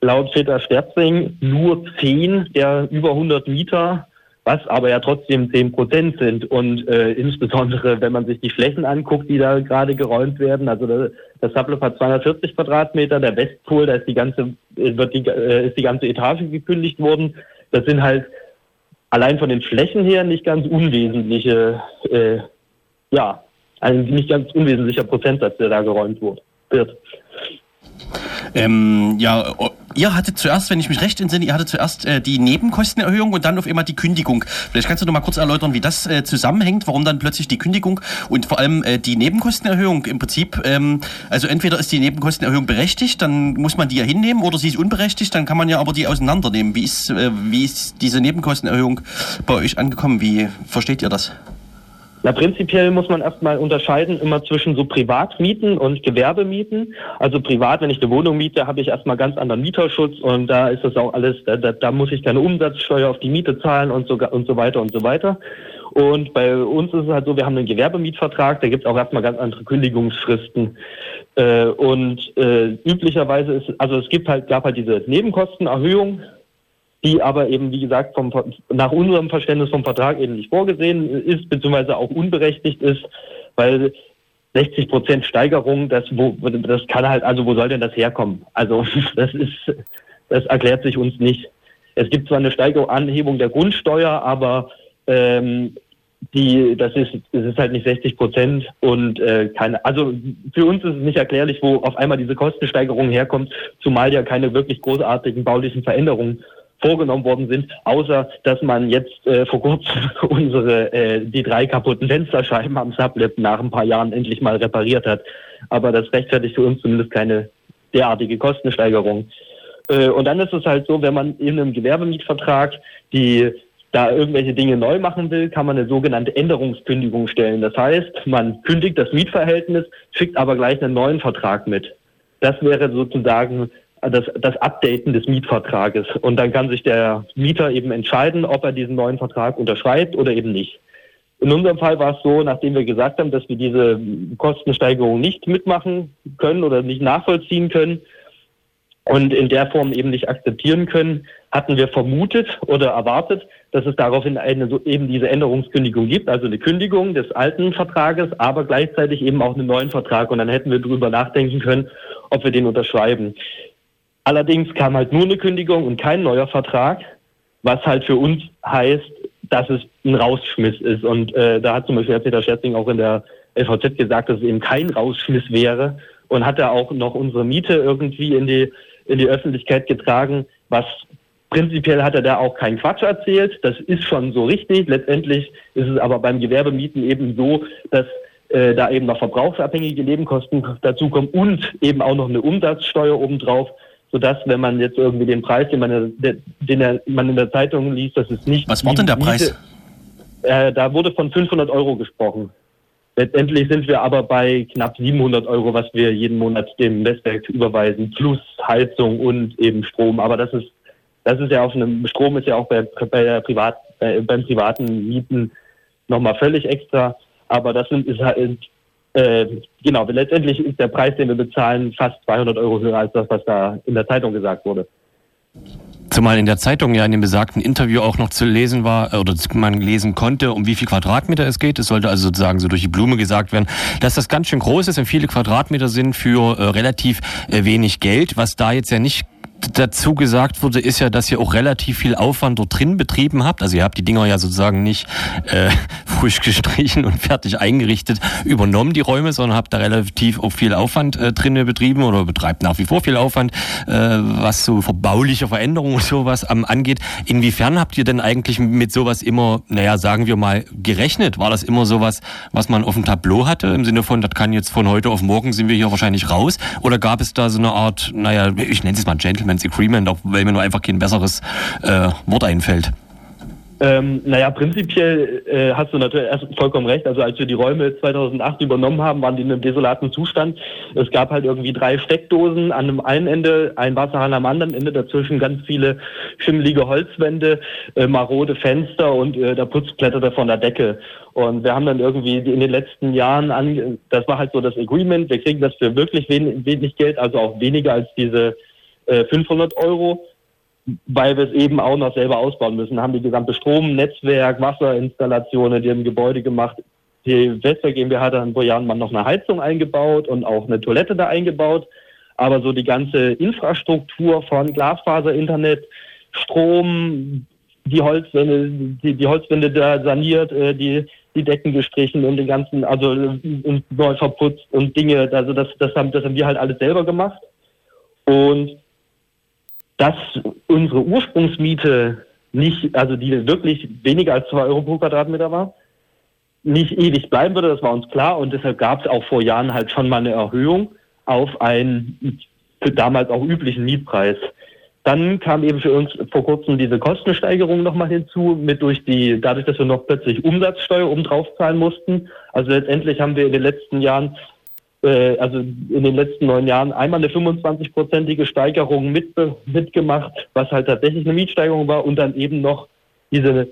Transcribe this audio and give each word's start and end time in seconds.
laut 0.00 0.32
Peter 0.32 0.58
Sterzing 0.60 1.36
nur 1.40 1.84
zehn 2.00 2.48
der 2.54 2.88
über 2.90 3.10
100 3.10 3.46
Mieter, 3.46 4.06
was 4.44 4.66
aber 4.68 4.88
ja 4.88 5.00
trotzdem 5.00 5.52
zehn 5.52 5.70
Prozent 5.70 6.18
sind. 6.18 6.50
Und 6.50 6.88
äh, 6.88 7.12
insbesondere, 7.12 8.00
wenn 8.00 8.12
man 8.12 8.24
sich 8.24 8.40
die 8.40 8.50
Flächen 8.50 8.86
anguckt, 8.86 9.28
die 9.28 9.38
da 9.38 9.60
gerade 9.60 9.94
geräumt 9.94 10.38
werden, 10.38 10.68
also 10.68 10.86
der, 10.86 11.10
das 11.42 11.52
Sublab 11.52 11.82
hat 11.82 11.98
240 11.98 12.56
Quadratmeter, 12.56 13.20
der 13.20 13.36
Westpol, 13.36 13.84
da 13.84 13.94
ist 13.94 14.08
die 14.08 14.14
ganze, 14.14 14.54
wird 14.76 15.14
die, 15.14 15.26
äh, 15.26 15.68
ist 15.68 15.76
die 15.76 15.82
ganze 15.82 16.06
Etage 16.06 16.40
gekündigt 16.50 16.98
worden. 16.98 17.34
Das 17.70 17.84
sind 17.84 18.02
halt 18.02 18.24
allein 19.10 19.38
von 19.38 19.48
den 19.48 19.62
Flächen 19.62 20.04
her 20.04 20.24
nicht 20.24 20.44
ganz 20.44 20.66
unwesentliche, 20.66 21.82
äh, 22.10 22.38
ja, 23.10 23.42
ein 23.80 24.04
nicht 24.04 24.28
ganz 24.28 24.50
unwesentlicher 24.52 25.04
Prozentsatz, 25.04 25.56
der 25.58 25.68
da 25.68 25.82
geräumt 25.82 26.20
wird. 26.70 26.96
Ähm, 28.54 29.16
ja, 29.18 29.54
ihr 29.98 30.14
hattet 30.14 30.38
zuerst, 30.38 30.70
wenn 30.70 30.78
ich 30.78 30.88
mich 30.88 31.00
recht 31.00 31.20
entsinne, 31.20 31.44
ihr 31.44 31.52
hattet 31.52 31.68
zuerst 31.68 32.04
äh, 32.04 32.20
die 32.20 32.38
Nebenkostenerhöhung 32.38 33.32
und 33.32 33.44
dann 33.44 33.58
auf 33.58 33.66
einmal 33.66 33.84
die 33.84 33.96
Kündigung. 33.96 34.44
Vielleicht 34.70 34.86
kannst 34.86 35.02
du 35.02 35.06
noch 35.06 35.12
mal 35.12 35.20
kurz 35.20 35.36
erläutern, 35.36 35.74
wie 35.74 35.80
das 35.80 36.06
äh, 36.06 36.22
zusammenhängt, 36.22 36.86
warum 36.86 37.04
dann 37.04 37.18
plötzlich 37.18 37.48
die 37.48 37.58
Kündigung 37.58 38.00
und 38.28 38.46
vor 38.46 38.58
allem 38.58 38.84
äh, 38.84 38.98
die 38.98 39.16
Nebenkostenerhöhung 39.16 40.06
im 40.06 40.18
Prinzip, 40.18 40.62
ähm, 40.64 41.00
also 41.30 41.48
entweder 41.48 41.78
ist 41.78 41.90
die 41.90 41.98
Nebenkostenerhöhung 41.98 42.66
berechtigt, 42.66 43.20
dann 43.20 43.54
muss 43.54 43.76
man 43.76 43.88
die 43.88 43.96
ja 43.96 44.04
hinnehmen, 44.04 44.42
oder 44.42 44.56
sie 44.58 44.68
ist 44.68 44.76
unberechtigt, 44.76 45.34
dann 45.34 45.44
kann 45.44 45.56
man 45.56 45.68
ja 45.68 45.80
aber 45.80 45.92
die 45.92 46.06
auseinandernehmen. 46.06 46.74
Wie 46.76 46.84
ist, 46.84 47.10
äh, 47.10 47.30
wie 47.50 47.64
ist 47.64 47.96
diese 48.00 48.20
Nebenkostenerhöhung 48.20 49.00
bei 49.46 49.54
euch 49.54 49.78
angekommen? 49.78 50.20
Wie 50.20 50.48
versteht 50.66 51.02
ihr 51.02 51.08
das? 51.08 51.32
Na, 52.22 52.32
prinzipiell 52.32 52.90
muss 52.90 53.08
man 53.08 53.20
erstmal 53.20 53.58
unterscheiden 53.58 54.20
immer 54.20 54.42
zwischen 54.42 54.74
so 54.74 54.84
Privatmieten 54.84 55.78
und 55.78 56.02
Gewerbemieten. 56.02 56.94
Also 57.20 57.40
privat, 57.40 57.80
wenn 57.80 57.90
ich 57.90 58.02
eine 58.02 58.10
Wohnung 58.10 58.36
miete, 58.36 58.66
habe 58.66 58.80
ich 58.80 58.88
erstmal 58.88 59.16
ganz 59.16 59.36
anderen 59.36 59.62
Mieterschutz 59.62 60.18
und 60.20 60.48
da 60.48 60.68
ist 60.68 60.82
das 60.82 60.96
auch 60.96 61.14
alles, 61.14 61.36
da, 61.46 61.56
da, 61.56 61.72
da 61.72 61.92
muss 61.92 62.10
ich 62.10 62.22
keine 62.24 62.40
Umsatzsteuer 62.40 63.08
auf 63.08 63.20
die 63.20 63.28
Miete 63.30 63.58
zahlen 63.60 63.90
und 63.90 64.08
so, 64.08 64.14
und 64.14 64.46
so 64.46 64.56
weiter 64.56 64.80
und 64.80 64.92
so 64.92 65.02
weiter. 65.02 65.38
Und 65.92 66.34
bei 66.34 66.56
uns 66.56 66.92
ist 66.92 67.04
es 67.04 67.08
halt 67.08 67.26
so, 67.26 67.36
wir 67.36 67.46
haben 67.46 67.56
einen 67.56 67.66
Gewerbemietvertrag, 67.66 68.60
da 68.60 68.68
gibt 68.68 68.84
es 68.84 68.90
auch 68.90 68.96
erstmal 68.96 69.22
ganz 69.22 69.38
andere 69.38 69.64
Kündigungsfristen. 69.64 70.76
Äh, 71.36 71.66
und 71.66 72.36
äh, 72.36 72.76
üblicherweise 72.84 73.54
ist, 73.54 73.72
also 73.78 73.98
es 73.98 74.08
gibt 74.08 74.28
halt, 74.28 74.48
gab 74.48 74.64
halt 74.64 74.76
diese 74.76 75.02
Nebenkostenerhöhung, 75.06 76.20
die 77.04 77.22
aber 77.22 77.48
eben, 77.48 77.70
wie 77.70 77.80
gesagt, 77.80 78.14
vom, 78.14 78.32
nach 78.70 78.92
unserem 78.92 79.30
Verständnis 79.30 79.70
vom 79.70 79.84
Vertrag 79.84 80.18
eben 80.18 80.36
nicht 80.36 80.50
vorgesehen 80.50 81.08
ist, 81.24 81.48
beziehungsweise 81.48 81.96
auch 81.96 82.10
unberechtigt 82.10 82.82
ist, 82.82 83.02
weil 83.56 83.92
60 84.54 84.88
Prozent 84.88 85.24
Steigerung, 85.24 85.88
das, 85.88 86.04
wo, 86.10 86.36
das 86.40 86.86
kann 86.88 87.08
halt, 87.08 87.22
also 87.22 87.46
wo 87.46 87.54
soll 87.54 87.68
denn 87.68 87.80
das 87.80 87.94
herkommen? 87.96 88.44
Also 88.54 88.84
das 89.16 89.32
ist, 89.34 89.52
das 90.28 90.44
erklärt 90.46 90.82
sich 90.82 90.96
uns 90.96 91.18
nicht. 91.20 91.48
Es 91.94 92.10
gibt 92.10 92.28
zwar 92.28 92.38
eine 92.38 92.50
Steigerung, 92.50 92.90
Anhebung 92.90 93.38
der 93.38 93.48
Grundsteuer, 93.48 94.10
aber 94.10 94.70
ähm, 95.06 95.74
die, 96.34 96.76
das 96.76 96.94
ist, 96.96 97.12
das 97.32 97.44
ist 97.44 97.58
halt 97.58 97.72
nicht 97.72 97.86
60 97.86 98.16
Prozent 98.16 98.66
und 98.80 99.20
äh, 99.20 99.48
keine, 99.56 99.84
also 99.84 100.12
für 100.52 100.64
uns 100.64 100.82
ist 100.82 100.96
es 100.96 101.02
nicht 101.02 101.16
erklärlich, 101.16 101.58
wo 101.62 101.76
auf 101.76 101.96
einmal 101.96 102.18
diese 102.18 102.34
Kostensteigerung 102.34 103.10
herkommt, 103.10 103.52
zumal 103.80 104.12
ja 104.12 104.22
keine 104.22 104.52
wirklich 104.52 104.80
großartigen 104.80 105.44
baulichen 105.44 105.84
Veränderungen 105.84 106.44
vorgenommen 106.80 107.24
worden 107.24 107.48
sind, 107.48 107.70
außer 107.84 108.28
dass 108.44 108.62
man 108.62 108.90
jetzt 108.90 109.26
äh, 109.26 109.44
vor 109.46 109.60
kurzem 109.60 110.10
unsere 110.28 110.92
äh, 110.92 111.20
die 111.24 111.42
drei 111.42 111.66
kaputten 111.66 112.08
Fensterscheiben 112.08 112.76
am 112.76 112.92
Sublab 112.92 113.32
nach 113.36 113.60
ein 113.60 113.70
paar 113.70 113.84
Jahren 113.84 114.12
endlich 114.12 114.40
mal 114.40 114.56
repariert 114.56 115.06
hat. 115.06 115.22
Aber 115.70 115.92
das 115.92 116.12
rechtfertigt 116.12 116.54
für 116.54 116.66
uns 116.66 116.80
zumindest 116.80 117.10
keine 117.10 117.50
derartige 117.92 118.38
Kostensteigerung. 118.38 119.28
Äh, 119.88 120.08
und 120.08 120.24
dann 120.24 120.40
ist 120.40 120.52
es 120.52 120.64
halt 120.64 120.86
so, 120.86 121.02
wenn 121.02 121.14
man 121.14 121.36
in 121.38 121.58
einem 121.58 121.72
Gewerbemietvertrag 121.72 122.74
die 123.12 123.52
da 123.92 124.10
irgendwelche 124.10 124.52
Dinge 124.52 124.76
neu 124.76 124.98
machen 124.98 125.30
will, 125.30 125.48
kann 125.48 125.66
man 125.66 125.78
eine 125.78 125.88
sogenannte 125.88 126.34
Änderungskündigung 126.36 127.26
stellen. 127.26 127.62
Das 127.62 127.74
heißt, 127.74 128.26
man 128.26 128.62
kündigt 128.62 128.98
das 128.98 129.12
Mietverhältnis, 129.12 129.86
schickt 130.10 130.36
aber 130.36 130.56
gleich 130.56 130.82
einen 130.82 130.94
neuen 130.94 131.20
Vertrag 131.20 131.66
mit. 131.66 131.94
Das 132.40 132.54
wäre 132.60 132.92
sozusagen 132.92 133.70
das, 134.00 134.24
das 134.40 134.56
Updaten 134.58 135.12
des 135.12 135.26
Mietvertrages. 135.26 136.06
Und 136.20 136.36
dann 136.36 136.52
kann 136.52 136.68
sich 136.68 136.82
der 136.82 137.24
Mieter 137.34 137.70
eben 137.70 137.90
entscheiden, 137.90 138.44
ob 138.44 138.64
er 138.64 138.72
diesen 138.72 138.94
neuen 138.94 139.18
Vertrag 139.18 139.58
unterschreibt 139.58 140.16
oder 140.16 140.32
eben 140.32 140.52
nicht. 140.52 140.80
In 141.40 141.52
unserem 141.52 141.78
Fall 141.78 141.98
war 141.98 142.16
es 142.16 142.22
so, 142.22 142.42
nachdem 142.42 142.74
wir 142.74 142.84
gesagt 142.84 143.18
haben, 143.18 143.30
dass 143.30 143.48
wir 143.48 143.56
diese 143.56 144.00
Kostensteigerung 144.38 145.20
nicht 145.20 145.46
mitmachen 145.46 146.14
können 146.36 146.64
oder 146.64 146.82
nicht 146.82 147.00
nachvollziehen 147.00 147.68
können, 147.68 148.00
und 149.08 149.32
in 149.32 149.48
der 149.48 149.70
Form 149.70 149.92
eben 149.92 150.10
nicht 150.10 150.28
akzeptieren 150.28 150.84
können, 150.84 151.26
hatten 151.50 151.78
wir 151.78 151.88
vermutet 151.88 152.58
oder 152.66 152.88
erwartet, 152.88 153.46
dass 153.70 153.86
es 153.86 153.96
daraufhin 153.96 154.36
eine, 154.36 154.68
eben 154.84 155.08
diese 155.08 155.30
Änderungskündigung 155.30 156.08
gibt, 156.08 156.28
also 156.28 156.44
eine 156.44 156.58
Kündigung 156.58 157.14
des 157.14 157.30
alten 157.32 157.72
Vertrages, 157.72 158.28
aber 158.38 158.64
gleichzeitig 158.64 159.22
eben 159.22 159.40
auch 159.40 159.54
einen 159.54 159.66
neuen 159.66 159.90
Vertrag. 159.90 160.30
Und 160.30 160.38
dann 160.38 160.50
hätten 160.50 160.70
wir 160.70 160.78
darüber 160.78 161.08
nachdenken 161.08 161.58
können, 161.60 161.88
ob 162.28 162.44
wir 162.44 162.50
den 162.50 162.66
unterschreiben. 162.66 163.34
Allerdings 164.28 164.74
kam 164.74 164.94
halt 164.94 165.10
nur 165.10 165.22
eine 165.22 165.38
Kündigung 165.38 165.86
und 165.86 165.98
kein 165.98 166.22
neuer 166.22 166.46
Vertrag, 166.46 167.00
was 167.62 167.80
halt 167.86 168.04
für 168.04 168.16
uns 168.16 168.42
heißt, 168.62 169.10
dass 169.44 169.70
es 169.70 169.80
ein 170.04 170.16
Rausschmiss 170.16 170.78
ist. 170.82 171.02
Und 171.02 171.34
äh, 171.34 171.62
da 171.62 171.76
hat 171.76 171.86
zum 171.86 171.96
Beispiel 171.96 172.12
Herr 172.12 172.20
Peter 172.20 172.42
Scherzing 172.42 172.74
auch 172.74 172.88
in 172.88 172.98
der 172.98 173.24
LVZ 173.54 173.96
gesagt, 173.96 174.28
dass 174.28 174.36
es 174.36 174.42
eben 174.42 174.60
kein 174.60 174.90
Rausschmiss 174.90 175.50
wäre 175.50 175.98
und 176.28 176.44
hat 176.44 176.58
er 176.58 176.72
auch 176.72 176.90
noch 176.90 177.14
unsere 177.14 177.42
Miete 177.42 177.72
irgendwie 177.72 178.34
in 178.34 178.46
die 178.46 178.70
in 179.06 179.16
die 179.16 179.28
Öffentlichkeit 179.28 179.86
getragen, 179.86 180.44
was 180.68 180.84
prinzipiell 181.48 182.02
hat 182.02 182.14
er 182.14 182.20
da 182.20 182.36
auch 182.36 182.54
keinen 182.54 182.78
Quatsch 182.78 183.00
erzählt. 183.00 183.58
Das 183.62 183.80
ist 183.86 184.04
schon 184.04 184.34
so 184.34 184.44
richtig. 184.44 184.88
Letztendlich 184.88 185.50
ist 185.72 185.88
es 185.88 185.98
aber 185.98 186.18
beim 186.18 186.38
Gewerbemieten 186.38 187.02
eben 187.02 187.34
so, 187.34 187.64
dass 187.90 188.04
äh, 188.50 188.74
da 188.74 188.90
eben 188.90 189.06
noch 189.06 189.20
verbrauchsabhängige 189.20 190.04
Nebenkosten 190.04 190.66
dazukommen 190.82 191.30
und 191.30 191.72
eben 191.80 192.02
auch 192.02 192.14
noch 192.14 192.28
eine 192.28 192.42
Umsatzsteuer 192.42 193.18
obendrauf, 193.18 193.70
sodass, 194.10 194.38
wenn 194.46 194.60
man 194.60 194.80
jetzt 194.80 194.98
irgendwie 194.98 195.26
den 195.26 195.42
Preis, 195.42 195.68
den 195.70 195.80
man, 195.80 196.12
den 196.18 197.00
man 197.06 197.28
in 197.28 197.36
der 197.36 197.50
Zeitung 197.50 197.92
liest, 197.92 198.16
das 198.16 198.30
ist 198.30 198.46
nicht. 198.46 198.68
Was 198.68 198.84
war 198.84 198.94
denn 198.94 199.06
der 199.06 199.16
Preis? 199.16 199.54
äh, 200.42 200.72
da 200.72 200.92
wurde 200.92 201.12
von 201.12 201.30
500 201.30 201.70
Euro 201.70 201.96
gesprochen. 201.96 202.50
Letztendlich 203.16 203.68
sind 203.68 203.88
wir 203.88 204.00
aber 204.00 204.22
bei 204.22 204.66
knapp 204.72 204.96
700 204.96 205.46
Euro, 205.46 205.74
was 205.74 205.86
wir 205.92 206.14
jeden 206.14 206.38
Monat 206.38 206.68
dem 206.78 207.04
Westwerk 207.04 207.48
überweisen, 207.48 208.12
plus 208.16 208.38
Heizung 208.66 209.18
und 209.18 209.58
eben 209.58 209.82
Strom. 209.82 210.20
Aber 210.20 210.36
das 210.36 210.52
ist, 210.52 210.70
das 211.24 211.40
ist 211.40 211.50
ja 211.50 211.64
auf 211.64 211.74
einem, 211.74 212.06
Strom 212.06 212.36
ist 212.36 212.46
ja 212.46 212.54
auch 212.54 212.68
bei, 212.68 212.82
bei 212.82 213.24
der 213.24 213.40
Privat, 213.40 213.76
äh, 213.98 214.20
beim 214.20 214.44
privaten 214.44 215.08
Mieten 215.08 215.50
nochmal 216.06 216.36
völlig 216.36 216.64
extra. 216.64 217.16
Aber 217.48 217.72
das 217.72 217.88
sind, 217.88 218.06
ist 218.06 218.20
halt, 218.20 218.58
äh, 219.14 219.46
genau, 219.82 220.06
letztendlich 220.08 220.58
ist 220.60 220.78
der 220.78 220.88
Preis, 220.88 221.16
den 221.16 221.28
wir 221.28 221.34
bezahlen, 221.34 221.92
fast 221.92 222.16
200 222.24 222.56
Euro 222.56 222.80
höher 222.80 222.98
als 222.98 223.12
das, 223.12 223.26
was 223.28 223.44
da 223.44 223.78
in 223.84 223.94
der 223.94 224.06
Zeitung 224.06 224.32
gesagt 224.32 224.64
wurde. 224.64 224.86
Zumal 226.10 226.38
in 226.38 226.46
der 226.46 226.56
Zeitung 226.56 226.94
ja 226.94 227.04
in 227.04 227.12
dem 227.12 227.20
besagten 227.20 227.60
Interview 227.60 228.00
auch 228.00 228.16
noch 228.16 228.30
zu 228.30 228.44
lesen 228.44 228.82
war 228.82 229.12
oder 229.18 229.34
man 229.54 229.74
lesen 229.74 230.14
konnte, 230.14 230.52
um 230.52 230.66
wie 230.66 230.74
viel 230.74 230.88
Quadratmeter 230.88 231.46
es 231.46 231.58
geht. 231.58 231.78
Es 231.78 231.86
sollte 231.86 232.08
also 232.08 232.28
sozusagen 232.28 232.60
so 232.60 232.68
durch 232.68 232.80
die 232.80 232.88
Blume 232.88 233.16
gesagt 233.16 233.52
werden, 233.52 233.66
dass 234.00 234.14
das 234.14 234.28
ganz 234.28 234.48
schön 234.48 234.58
groß 234.58 234.88
ist 234.88 234.98
und 234.98 235.04
viele 235.04 235.26
Quadratmeter 235.26 235.88
sind 235.88 236.14
für 236.14 236.58
äh, 236.58 236.62
relativ 236.70 237.20
äh, 237.50 237.64
wenig 237.64 238.00
Geld, 238.00 238.36
was 238.36 238.56
da 238.56 238.72
jetzt 238.72 238.90
ja 238.90 238.98
nicht 238.98 239.26
dazu 239.74 240.14
gesagt 240.14 240.62
wurde, 240.62 240.80
ist 240.80 240.98
ja, 240.98 241.10
dass 241.10 241.30
ihr 241.30 241.40
auch 241.40 241.54
relativ 241.54 241.98
viel 241.98 242.14
Aufwand 242.14 242.58
dort 242.58 242.78
drin 242.78 242.96
betrieben 242.96 243.44
habt. 243.44 243.62
Also 243.62 243.76
ihr 243.76 243.84
habt 243.84 243.98
die 243.98 244.04
Dinger 244.04 244.24
ja 244.26 244.38
sozusagen 244.38 244.82
nicht 244.82 245.06
äh, 245.46 245.70
frisch 246.06 246.40
gestrichen 246.40 247.04
und 247.04 247.20
fertig 247.20 247.60
eingerichtet 247.60 248.18
übernommen, 248.44 248.92
die 248.92 249.00
Räume, 249.00 249.32
sondern 249.32 249.56
habt 249.56 249.72
da 249.72 249.78
relativ 249.78 250.40
auch 250.40 250.50
viel 250.50 250.74
Aufwand 250.74 251.16
äh, 251.16 251.32
drin 251.32 251.54
betrieben 251.66 252.02
oder 252.02 252.24
betreibt 252.24 252.62
nach 252.62 252.78
wie 252.78 252.84
vor 252.84 253.00
viel 253.00 253.16
Aufwand, 253.16 253.52
äh, 253.86 253.92
was 253.92 254.64
so 254.64 254.80
verbauliche 254.80 255.48
Veränderungen 255.48 255.96
und 255.96 256.04
sowas 256.04 256.46
ähm, 256.48 256.64
angeht. 256.64 257.00
Inwiefern 257.26 257.78
habt 257.78 257.98
ihr 257.98 258.04
denn 258.04 258.20
eigentlich 258.20 258.58
mit 258.58 258.92
sowas 258.92 259.22
immer, 259.22 259.62
naja, 259.68 259.98
sagen 259.98 260.26
wir 260.26 260.36
mal, 260.36 260.64
gerechnet? 260.72 261.38
War 261.38 261.50
das 261.50 261.62
immer 261.62 261.86
sowas, 261.86 262.20
was 262.52 262.68
man 262.68 262.84
auf 262.84 262.94
dem 262.94 263.04
Tableau 263.04 263.46
hatte, 263.46 263.68
im 263.68 263.84
Sinne 263.84 264.02
von, 264.02 264.20
das 264.20 264.30
kann 264.30 264.52
jetzt 264.52 264.70
von 264.70 264.88
heute 264.88 265.10
auf 265.10 265.22
morgen 265.22 265.52
sind 265.52 265.68
wir 265.68 265.76
hier 265.76 265.90
wahrscheinlich 265.90 266.30
raus? 266.30 266.58
Oder 266.80 266.98
gab 266.98 267.20
es 267.20 267.34
da 267.34 267.50
so 267.50 267.58
eine 267.58 267.72
Art, 267.72 268.12
naja, 268.14 268.52
ich 268.56 268.84
nenne 268.84 268.96
es 268.96 269.06
mal 269.06 269.16
Gentleman 269.16 269.47
Gentleman's 269.48 269.64
Agreement, 269.64 270.08
auch 270.08 270.18
weil 270.24 270.44
mir 270.44 270.52
nur 270.52 270.62
einfach 270.62 270.82
kein 270.82 270.98
besseres 270.98 271.40
äh, 271.82 272.10
Wort 272.26 272.44
einfällt. 272.44 272.92
Ähm, 273.80 274.22
naja, 274.24 274.50
prinzipiell 274.50 275.44
äh, 275.46 275.72
hast 275.72 275.92
du 275.92 275.98
natürlich 275.98 276.28
vollkommen 276.58 276.86
recht. 276.86 277.06
Also 277.06 277.22
als 277.22 277.38
wir 277.38 277.46
die 277.46 277.54
Räume 277.54 277.96
2008 278.00 278.60
übernommen 278.62 279.00
haben, 279.00 279.22
waren 279.22 279.36
die 279.36 279.42
in 279.42 279.52
einem 279.52 279.60
desolaten 279.60 280.10
Zustand. 280.10 280.58
Es 280.96 281.08
gab 281.12 281.30
halt 281.30 281.44
irgendwie 281.44 281.72
drei 281.72 281.96
Steckdosen 281.96 282.72
an 282.72 282.88
einem 282.88 283.00
einen 283.00 283.28
Ende, 283.28 283.72
ein 283.76 283.94
Wasserhahn 283.94 284.34
am 284.34 284.46
anderen 284.46 284.74
Ende, 284.74 284.90
dazwischen 284.90 285.38
ganz 285.38 285.64
viele 285.64 285.98
schimmelige 286.38 286.88
Holzwände, 286.88 287.60
äh, 287.94 288.08
marode 288.08 288.56
Fenster 288.56 289.14
und 289.14 289.36
äh, 289.36 289.54
der 289.54 289.66
Putz 289.66 289.96
kletterte 289.96 290.32
von 290.32 290.48
der 290.48 290.56
Decke. 290.56 290.98
Und 291.34 291.62
wir 291.62 291.72
haben 291.72 291.86
dann 291.86 292.00
irgendwie 292.00 292.38
in 292.38 292.58
den 292.58 292.70
letzten 292.70 293.14
Jahren, 293.14 293.52
an, 293.52 293.98
das 294.10 294.26
war 294.26 294.38
halt 294.38 294.50
so 294.52 294.60
das 294.60 294.76
Agreement, 294.76 295.30
wir 295.30 295.40
kriegen 295.40 295.60
das 295.60 295.72
für 295.76 295.94
wirklich 295.94 296.28
wenig, 296.28 296.66
wenig 296.66 296.96
Geld, 296.96 297.16
also 297.16 297.38
auch 297.38 297.60
weniger 297.60 297.92
als 297.92 298.08
diese 298.16 298.56
500 299.08 299.72
äh, 299.72 299.86
Euro, 299.86 300.26
weil 301.06 301.36
wir 301.36 301.44
es 301.44 301.52
eben 301.52 301.80
auch 301.80 301.96
noch 301.96 302.14
selber 302.14 302.38
ausbauen 302.38 302.76
müssen. 302.76 303.00
Haben 303.00 303.12
die 303.12 303.22
gesamte 303.22 303.54
Strom, 303.54 303.94
Netzwerk, 303.94 304.60
Wasserinstallationen, 304.60 305.82
die 305.82 305.88
im 305.88 306.04
Gebäude 306.04 306.42
gemacht. 306.42 306.76
Die 307.26 307.62
Westwerk 307.62 307.94
GmbH 307.94 308.20
hat 308.20 308.34
dann 308.34 308.52
vor 308.54 308.64
Jahren 308.64 308.86
mal 308.86 308.94
noch 308.94 309.10
eine 309.10 309.24
Heizung 309.24 309.60
eingebaut 309.60 310.28
und 310.28 310.44
auch 310.44 310.66
eine 310.66 310.80
Toilette 310.80 311.14
da 311.14 311.26
eingebaut. 311.26 311.86
Aber 312.36 312.60
so 312.60 312.72
die 312.72 312.84
ganze 312.84 313.32
Infrastruktur 313.32 314.42
von 314.44 314.72
Glasfaser, 314.72 315.34
Internet, 315.34 315.84
Strom, 316.30 317.46
die 317.84 318.00
Holzwände, 318.00 318.70
die, 319.02 319.14
die 319.14 319.26
Holzwände 319.26 319.70
da 319.70 320.02
saniert, 320.02 320.52
äh, 320.52 320.74
die, 320.74 321.06
die 321.34 321.42
Decken 321.42 321.72
gestrichen 321.72 322.24
und 322.24 322.36
den 322.36 322.46
ganzen, 322.46 322.84
also 322.84 323.14
neu 323.14 324.14
verputzt 324.16 324.66
und 324.70 324.96
Dinge. 324.96 325.28
Also 325.32 325.52
das, 325.52 325.68
das 325.78 325.94
haben, 325.94 326.12
das 326.12 326.24
haben 326.24 326.34
wir 326.34 326.46
halt 326.46 326.58
alles 326.58 326.78
selber 326.78 327.04
gemacht. 327.04 327.40
Und 328.24 328.76
dass 329.98 330.16
unsere 330.68 331.02
Ursprungsmiete 331.02 332.24
nicht, 332.52 332.94
also 332.96 333.16
die 333.16 333.46
wirklich 333.46 333.88
weniger 334.02 334.34
als 334.34 334.48
zwei 334.48 334.62
Euro 334.62 334.82
pro 334.82 334.98
Quadratmeter 334.98 335.50
war, 335.50 335.74
nicht 336.62 336.92
ewig 336.92 337.28
bleiben 337.30 337.54
würde, 337.54 337.68
das 337.68 337.82
war 337.82 337.92
uns 337.92 338.08
klar 338.08 338.38
und 338.38 338.52
deshalb 338.52 338.78
gab 338.78 339.00
es 339.00 339.10
auch 339.10 339.24
vor 339.24 339.42
Jahren 339.42 339.74
halt 339.74 339.90
schon 339.90 340.08
mal 340.08 340.18
eine 340.18 340.32
Erhöhung 340.32 340.92
auf 341.24 341.60
einen 341.60 342.40
für 342.82 342.90
damals 342.90 343.28
auch 343.30 343.44
üblichen 343.44 343.84
Mietpreis. 343.84 344.36
Dann 345.04 345.40
kam 345.40 345.64
eben 345.64 345.80
für 345.80 345.92
uns 345.92 346.10
vor 346.30 346.44
kurzem 346.44 346.78
diese 346.78 346.98
Kostensteigerung 346.98 347.82
nochmal 347.82 348.08
hinzu, 348.08 348.58
mit 348.60 348.82
durch 348.82 349.04
die, 349.04 349.40
dadurch, 349.40 349.66
dass 349.66 349.78
wir 349.78 349.86
noch 349.86 350.06
plötzlich 350.06 350.44
Umsatzsteuer 350.44 351.08
oben 351.08 351.24
drauf 351.24 351.46
zahlen 351.56 351.78
mussten. 351.78 352.28
Also 352.52 352.70
letztendlich 352.70 353.20
haben 353.20 353.34
wir 353.34 353.46
in 353.46 353.52
den 353.52 353.62
letzten 353.62 354.00
Jahren 354.02 354.36
äh, 355.02 355.36
also 355.38 355.58
in 355.58 356.02
den 356.02 356.14
letzten 356.14 356.46
neun 356.46 356.66
Jahren 356.66 356.92
einmal 356.92 357.22
eine 357.22 357.32
25-prozentige 357.32 358.46
Steigerung 358.46 359.12
mit, 359.12 359.34
mitgemacht, 359.66 360.32
was 360.54 360.70
halt 360.70 360.86
tatsächlich 360.86 361.24
eine 361.24 361.34
Mietsteigerung 361.34 361.86
war 361.88 362.04
und 362.04 362.16
dann 362.16 362.34
eben 362.34 362.60
noch 362.60 362.88
diese 363.30 363.68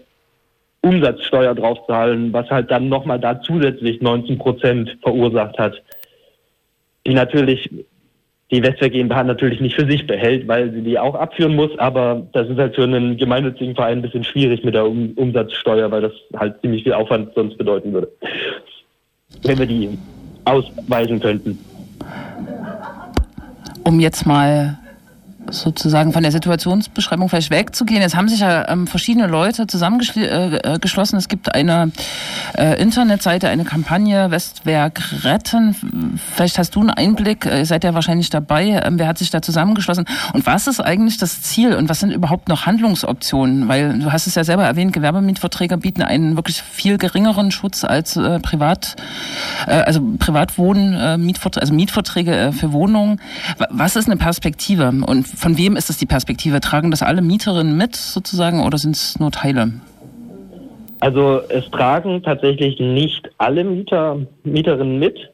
Umsatzsteuer 0.83 1.55
draufzahlen, 1.55 2.33
was 2.33 2.49
halt 2.51 2.71
dann 2.71 2.89
nochmal 2.89 3.19
da 3.19 3.41
zusätzlich 3.41 4.01
19 4.01 4.39
Prozent 4.39 4.97
verursacht 5.03 5.59
hat, 5.59 5.83
die 7.07 7.15
natürlich 7.15 7.69
die 8.53 8.63
Westwehr 8.63 8.91
GmbH 8.91 9.25
natürlich 9.25 9.61
nicht 9.61 9.75
für 9.75 9.91
sich 9.91 10.07
behält, 10.07 10.47
weil 10.47 10.71
sie 10.71 10.83
die 10.83 10.99
auch 10.99 11.17
abführen 11.17 11.57
muss, 11.57 11.77
aber 11.79 12.29
das 12.33 12.49
ist 12.49 12.59
halt 12.59 12.77
für 12.77 12.85
einen 12.85 13.17
gemeinnützigen 13.17 13.75
Verein 13.75 13.99
ein 13.99 14.03
bisschen 14.03 14.23
schwierig 14.23 14.63
mit 14.63 14.75
der 14.75 14.87
um 14.87 15.13
Umsatzsteuer, 15.17 15.91
weil 15.91 16.03
das 16.03 16.13
halt 16.37 16.61
ziemlich 16.61 16.85
viel 16.85 16.93
Aufwand 16.93 17.35
sonst 17.35 17.59
bedeuten 17.59 17.93
würde. 17.93 18.13
Wenn 19.43 19.59
wir 19.59 19.67
die 19.67 19.99
ausweisen 20.47 21.21
könnten. 21.21 21.59
Um 23.85 24.01
jetzt 24.01 24.27
mal 24.27 24.79
sozusagen 25.51 26.13
von 26.13 26.23
der 26.23 26.33
Situationsbeschreibung 26.33 27.29
vielleicht 27.29 27.51
wegzugehen. 27.51 28.03
Es 28.03 28.15
haben 28.15 28.29
sich 28.29 28.41
ja 28.41 28.69
ähm, 28.69 28.87
verschiedene 28.87 29.27
Leute 29.27 29.67
zusammengeschlossen. 29.67 31.17
Äh, 31.17 31.19
es 31.19 31.29
gibt 31.29 31.55
eine 31.55 31.93
äh, 32.57 32.81
Internetseite, 32.81 33.49
eine 33.49 33.65
Kampagne 33.65 34.31
Westwerk 34.31 35.25
retten. 35.25 36.19
Vielleicht 36.35 36.59
hast 36.59 36.75
du 36.75 36.81
einen 36.81 36.91
Einblick, 36.91 37.47
äh, 37.47 37.65
seid 37.65 37.85
ja 37.85 37.95
wahrscheinlich 37.95 38.31
dabei. 38.31 38.81
Ähm, 38.85 38.99
wer 38.99 39.09
hat 39.09 39.19
sich 39.19 39.31
da 39.31 39.43
zusammengeschlossen? 39.43 40.07
Und 40.33 40.47
was 40.47 40.67
ist 40.67 40.81
eigentlich 40.81 41.19
das 41.19 41.43
Ziel 41.43 41.75
und 41.75 41.89
was 41.89 42.01
sind 42.01 42.13
überhaupt 42.13 42.49
noch 42.49 42.67
Handlungsoptionen? 42.67 43.69
Weil 43.69 43.99
du 43.99 44.13
hast 44.13 44.27
es 44.27 44.35
ja 44.35 44.45
selber 44.45 44.65
erwähnt, 44.65 44.93
Gewerbemietverträge 44.93 45.77
bieten 45.77 46.03
einen 46.03 46.37
wirklich 46.37 46.63
viel 46.63 46.99
geringeren 46.99 47.51
Schutz 47.51 47.85
als 47.85 48.17
äh, 48.17 48.41
Privat, 48.41 48.97
äh, 49.67 49.73
also 49.73 50.01
Privatwohnen, 50.19 50.95
äh, 50.95 51.19
Mietverträge, 51.19 51.63
also 51.63 51.75
Mietverträge 51.75 52.37
äh, 52.37 52.53
für 52.53 52.73
Wohnungen. 52.73 53.21
Was 53.71 53.97
ist 53.97 54.07
eine 54.07 54.17
Perspektive? 54.17 54.89
Und 54.89 55.27
von 55.37 55.59
wem 55.59 55.77
ist 55.77 55.89
das 55.89 55.99
die 55.99 56.07
Perspektive? 56.07 56.61
Tragen 56.61 56.91
das 56.91 57.03
alle 57.03 57.23
Mieterinnen 57.23 57.77
mit 57.77 57.95
sozusagen 57.95 58.65
oder 58.65 58.79
sind 58.79 58.97
es 58.97 59.21
nur 59.21 59.31
Teile? 59.31 59.73
Also 61.01 61.41
es 61.51 61.71
tragen 61.71 62.23
tatsächlich 62.23 62.81
nicht 62.81 63.31
alle 63.39 63.65
Mieter, 63.65 64.19
Mieterinnen 64.45 64.99
mit. 64.99 65.31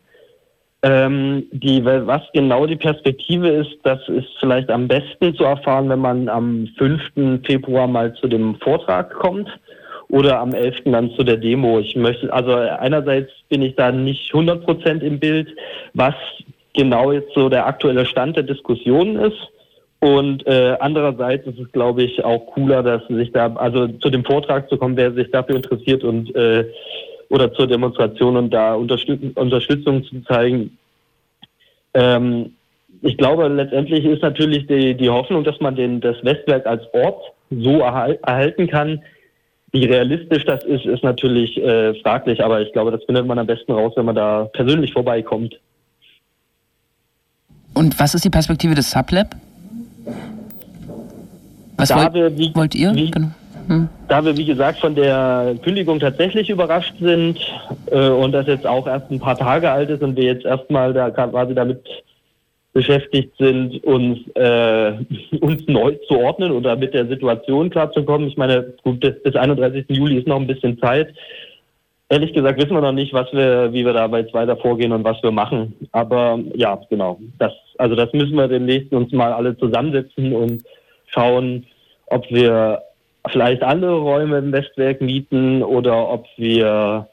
Ähm, 0.85 1.45
die, 1.53 1.85
was 1.85 2.23
genau 2.35 2.67
die 2.67 2.77
Perspektive 2.77 3.49
ist, 3.49 3.71
das 3.85 4.01
ist 4.09 4.27
vielleicht 4.41 4.69
am 4.69 4.89
besten 4.89 5.35
zu 5.37 5.45
erfahren, 5.45 5.89
wenn 5.89 6.01
man 6.01 6.29
am 6.29 6.69
5. 6.77 7.45
Februar 7.47 7.87
mal 7.87 8.13
zu 8.15 8.27
dem 8.27 8.57
Vortrag 8.57 9.15
kommt 9.15 9.49
oder 10.09 10.41
am 10.41 10.53
11. 10.53 10.83
dann 10.87 11.13
zu 11.13 11.23
der 11.23 11.37
Demo. 11.37 11.79
Ich 11.79 11.95
möchte, 11.95 12.33
also 12.33 12.53
einerseits 12.55 13.31
bin 13.49 13.63
ich 13.63 13.77
da 13.77 13.93
nicht 13.93 14.35
100 14.35 14.65
Prozent 14.65 15.05
im 15.05 15.21
Bild, 15.21 15.49
was 15.95 16.15
genau 16.75 17.13
jetzt 17.13 17.33
so 17.35 17.49
der 17.49 17.67
aktuelle 17.67 18.05
Stand 18.05 18.37
der 18.37 18.43
Diskussion 18.43 19.17
ist. 19.17 19.39
Und 20.03 20.45
äh, 20.49 20.77
andererseits 20.81 21.47
ist 21.47 21.61
es, 21.61 21.71
glaube 21.71 22.03
ich, 22.03 22.25
auch 22.25 22.47
cooler, 22.47 22.83
dass 22.83 23.07
sich 23.07 23.31
da, 23.31 23.55
also 23.55 23.87
zu 23.87 24.11
dem 24.11 24.25
Vortrag 24.25 24.69
zu 24.69 24.77
kommen, 24.77 24.97
wer 24.97 25.13
sich 25.13 25.31
dafür 25.31 25.55
interessiert 25.55 26.03
und 26.03 26.35
äh, 26.35 26.65
oder 27.29 27.53
zur 27.53 27.69
Demonstration 27.69 28.37
und 28.37 28.51
da 28.51 28.75
Unterstüt 28.75 29.37
Unterstützung 29.37 30.03
zu 30.03 30.21
zeigen. 30.23 30.77
Ähm, 31.95 32.55
ich 33.01 33.17
glaube, 33.17 33.47
letztendlich 33.47 34.05
ist 34.05 34.23
natürlich 34.23 34.67
die, 34.67 34.97
die 34.97 35.09
Hoffnung, 35.09 35.45
dass 35.45 35.61
man 35.61 35.77
den, 35.77 36.01
das 36.01 36.17
Westwerk 36.25 36.67
als 36.67 36.83
Ort 36.93 37.23
so 37.51 37.79
erhal 37.79 38.19
erhalten 38.27 38.67
kann. 38.67 39.03
Wie 39.71 39.85
realistisch 39.85 40.45
das 40.45 40.65
ist, 40.65 40.85
ist 40.85 41.05
natürlich 41.05 41.57
äh, 41.59 41.95
fraglich, 42.03 42.43
aber 42.43 42.61
ich 42.61 42.73
glaube, 42.73 42.91
das 42.91 43.05
findet 43.05 43.25
man 43.25 43.39
am 43.39 43.47
besten 43.47 43.71
raus, 43.71 43.93
wenn 43.95 44.07
man 44.07 44.17
da 44.17 44.47
persönlich 44.53 44.93
vorbeikommt. 44.93 45.61
Und 47.73 48.01
was 48.01 48.17
ist 48.17 48.25
die 48.25 48.31
Perspektive 48.31 48.75
des 48.75 48.91
Sublab? 48.91 49.37
Was 51.77 51.89
da 51.89 51.97
wollt, 51.97 52.15
wir, 52.15 52.39
wie, 52.39 52.55
wollt 52.55 52.75
ihr? 52.75 52.95
Wie, 52.95 53.11
genau. 53.11 53.29
hm. 53.67 53.89
Da 54.09 54.25
wir, 54.25 54.37
wie 54.37 54.45
gesagt, 54.45 54.79
von 54.81 54.95
der 54.95 55.57
Kündigung 55.63 55.99
tatsächlich 56.01 56.51
überrascht 56.51 56.95
sind 57.01 57.39
äh, 57.87 58.09
und 58.09 58.33
das 58.33 58.47
jetzt 58.47 58.67
auch 58.67 58.87
erst 58.87 59.11
ein 59.11 59.21
paar 59.21 59.37
Tage 59.37 59.71
alt 59.71 59.91
ist 59.91 60.03
und 60.03 60.17
wir 60.17 60.25
jetzt 60.25 60.45
erstmal 60.45 60.93
da 60.93 61.11
quasi 61.11 61.55
damit 61.55 61.81
beschäftigt 62.73 63.35
sind, 63.39 63.83
uns, 63.85 64.19
äh, 64.35 64.93
uns 65.41 65.67
neu 65.67 65.97
zu 66.09 66.19
ordnen 66.19 66.53
oder 66.53 66.77
mit 66.77 66.95
der 66.95 67.07
Situation 67.07 67.71
klarzukommen. 67.71 68.29
Ich 68.29 68.37
meine, 68.37 68.75
gut, 68.83 69.01
bis, 69.01 69.23
bis 69.23 69.37
31. 69.37 69.87
Juli 69.89 70.19
ist 70.19 70.27
noch 70.27 70.41
ein 70.41 70.47
bisschen 70.47 70.79
Zeit. 70.79 71.15
Ehrlich 72.09 72.35
gesagt 72.35 72.61
wissen 72.61 72.75
wir 72.75 72.83
noch 72.83 72.93
nicht, 72.93 73.15
was 73.15 73.33
wir, 73.33 73.73
wie 73.73 73.87
wir 73.87 73.95
da 73.95 74.07
jetzt 74.19 74.35
weiter 74.35 74.57
vorgehen 74.57 74.93
und 74.93 75.05
was 75.05 75.23
wir 75.23 75.31
machen. 75.31 75.75
Aber 75.93 76.39
ja, 76.55 76.79
genau. 76.91 77.19
Das, 77.39 77.53
also 77.83 77.97
das 77.97 78.13
müssen 78.13 78.37
wir 78.37 78.47
demnächst 78.47 78.93
uns 78.93 79.11
mal 79.11 79.33
alle 79.33 79.59
zusammensetzen 79.59 80.33
und 80.33 80.63
schauen, 81.07 81.67
ob 82.07 82.31
wir 82.31 82.81
vielleicht 83.29 83.65
andere 83.65 83.99
Räume 83.99 84.39
im 84.39 84.53
Westwerk 84.53 85.01
mieten 85.01 85.65
oder 85.65 86.09
ob 86.09 86.25
wir, 86.37 87.09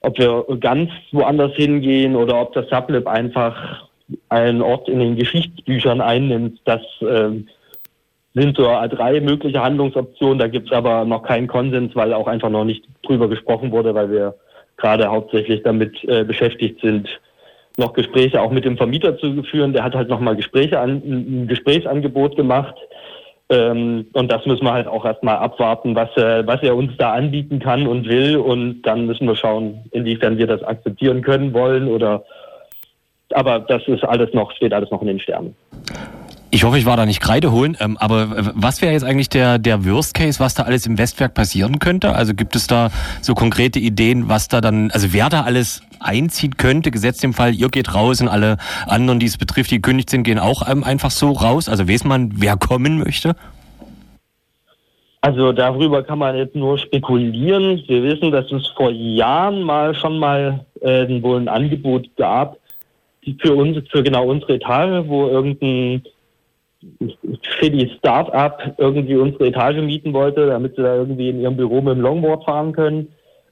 ob 0.00 0.18
wir 0.18 0.44
ganz 0.58 0.90
woanders 1.12 1.52
hingehen 1.54 2.16
oder 2.16 2.40
ob 2.40 2.52
das 2.54 2.68
Sublab 2.68 3.06
einfach 3.06 3.86
einen 4.30 4.62
Ort 4.62 4.88
in 4.88 4.98
den 4.98 5.14
Geschichtsbüchern 5.14 6.00
einnimmt. 6.00 6.60
Das 6.64 6.82
äh, 7.02 7.30
sind 8.34 8.56
so 8.56 8.64
drei 8.64 9.20
mögliche 9.20 9.62
Handlungsoptionen. 9.62 10.40
Da 10.40 10.48
gibt 10.48 10.72
es 10.72 10.76
aber 10.76 11.04
noch 11.04 11.22
keinen 11.22 11.46
Konsens, 11.46 11.94
weil 11.94 12.12
auch 12.12 12.26
einfach 12.26 12.50
noch 12.50 12.64
nicht 12.64 12.84
drüber 13.04 13.28
gesprochen 13.28 13.70
wurde, 13.70 13.94
weil 13.94 14.10
wir 14.10 14.34
gerade 14.76 15.06
hauptsächlich 15.06 15.62
damit 15.62 16.02
äh, 16.02 16.24
beschäftigt 16.24 16.80
sind, 16.80 17.08
noch 17.80 17.92
Gespräche 17.94 18.40
auch 18.40 18.52
mit 18.52 18.64
dem 18.64 18.76
Vermieter 18.76 19.18
zu 19.18 19.42
führen. 19.42 19.72
Der 19.72 19.82
hat 19.82 19.94
halt 19.94 20.08
nochmal 20.08 20.36
Gespräche 20.36 20.78
an, 20.78 21.02
ein 21.04 21.46
Gesprächsangebot 21.48 22.36
gemacht. 22.36 22.76
Ähm, 23.48 24.06
und 24.12 24.30
das 24.30 24.46
müssen 24.46 24.64
wir 24.64 24.72
halt 24.72 24.86
auch 24.86 25.04
erstmal 25.04 25.36
abwarten, 25.38 25.96
was, 25.96 26.16
äh, 26.16 26.46
was 26.46 26.62
er 26.62 26.76
uns 26.76 26.92
da 26.98 27.14
anbieten 27.14 27.58
kann 27.58 27.88
und 27.88 28.08
will. 28.08 28.36
Und 28.36 28.82
dann 28.82 29.06
müssen 29.06 29.26
wir 29.26 29.34
schauen, 29.34 29.80
inwiefern 29.90 30.38
wir 30.38 30.46
das 30.46 30.62
akzeptieren 30.62 31.22
können 31.22 31.52
wollen 31.52 31.88
oder 31.88 32.24
aber 33.32 33.60
das 33.60 33.86
ist 33.86 34.04
alles 34.04 34.32
noch, 34.34 34.50
steht 34.52 34.72
alles 34.72 34.90
noch 34.90 35.02
in 35.02 35.08
den 35.08 35.20
Sternen. 35.20 35.54
Ich 36.52 36.64
hoffe, 36.64 36.78
ich 36.78 36.84
war 36.84 36.96
da 36.96 37.06
nicht 37.06 37.20
Kreide 37.20 37.52
holen, 37.52 37.76
ähm, 37.78 37.96
aber 37.96 38.52
was 38.54 38.82
wäre 38.82 38.92
jetzt 38.92 39.04
eigentlich 39.04 39.28
der, 39.28 39.60
der 39.60 39.84
Worst 39.84 40.14
Case, 40.14 40.40
was 40.40 40.54
da 40.54 40.64
alles 40.64 40.84
im 40.84 40.98
Westwerk 40.98 41.32
passieren 41.32 41.78
könnte? 41.78 42.12
Also 42.16 42.34
gibt 42.34 42.56
es 42.56 42.66
da 42.66 42.90
so 43.20 43.34
konkrete 43.34 43.78
Ideen, 43.78 44.28
was 44.28 44.48
da 44.48 44.60
dann, 44.60 44.90
also 44.90 45.12
wer 45.12 45.28
da 45.28 45.42
alles 45.42 45.82
einziehen 46.00 46.56
könnte, 46.56 46.90
gesetzt 46.90 47.22
im 47.22 47.34
Fall, 47.34 47.54
ihr 47.54 47.68
geht 47.68 47.94
raus 47.94 48.20
und 48.20 48.26
alle 48.26 48.56
anderen, 48.88 49.20
die 49.20 49.26
es 49.26 49.38
betrifft, 49.38 49.70
die 49.70 49.76
gekündigt 49.76 50.10
sind, 50.10 50.24
gehen 50.24 50.40
auch 50.40 50.68
ähm, 50.68 50.82
einfach 50.82 51.12
so 51.12 51.30
raus? 51.30 51.68
Also 51.68 51.88
weiß 51.88 52.02
man, 52.02 52.32
wer 52.34 52.56
kommen 52.56 52.98
möchte? 52.98 53.36
Also 55.20 55.52
darüber 55.52 56.02
kann 56.02 56.18
man 56.18 56.36
jetzt 56.36 56.56
nur 56.56 56.78
spekulieren. 56.78 57.80
Wir 57.86 58.02
wissen, 58.02 58.32
dass 58.32 58.50
es 58.50 58.66
vor 58.76 58.90
Jahren 58.90 59.62
mal 59.62 59.94
schon 59.94 60.18
mal 60.18 60.64
äh, 60.80 61.06
wohl 61.22 61.38
ein 61.38 61.48
Angebot 61.48 62.08
gab, 62.16 62.56
für 63.38 63.54
uns, 63.54 63.78
für 63.90 64.02
genau 64.02 64.26
unsere 64.26 64.54
Etage, 64.54 65.06
wo 65.06 65.28
irgendein 65.28 66.02
für 67.58 67.70
die 67.70 67.90
Start-up 67.98 68.74
irgendwie 68.78 69.16
unsere 69.16 69.48
Etage 69.48 69.82
mieten 69.82 70.12
wollte, 70.12 70.46
damit 70.46 70.76
sie 70.76 70.82
da 70.82 70.96
irgendwie 70.96 71.28
in 71.28 71.40
ihrem 71.40 71.56
Büro 71.56 71.80
mit 71.82 71.94
dem 71.94 72.00
Longboard 72.00 72.44
fahren 72.44 72.72
können. 72.72 73.08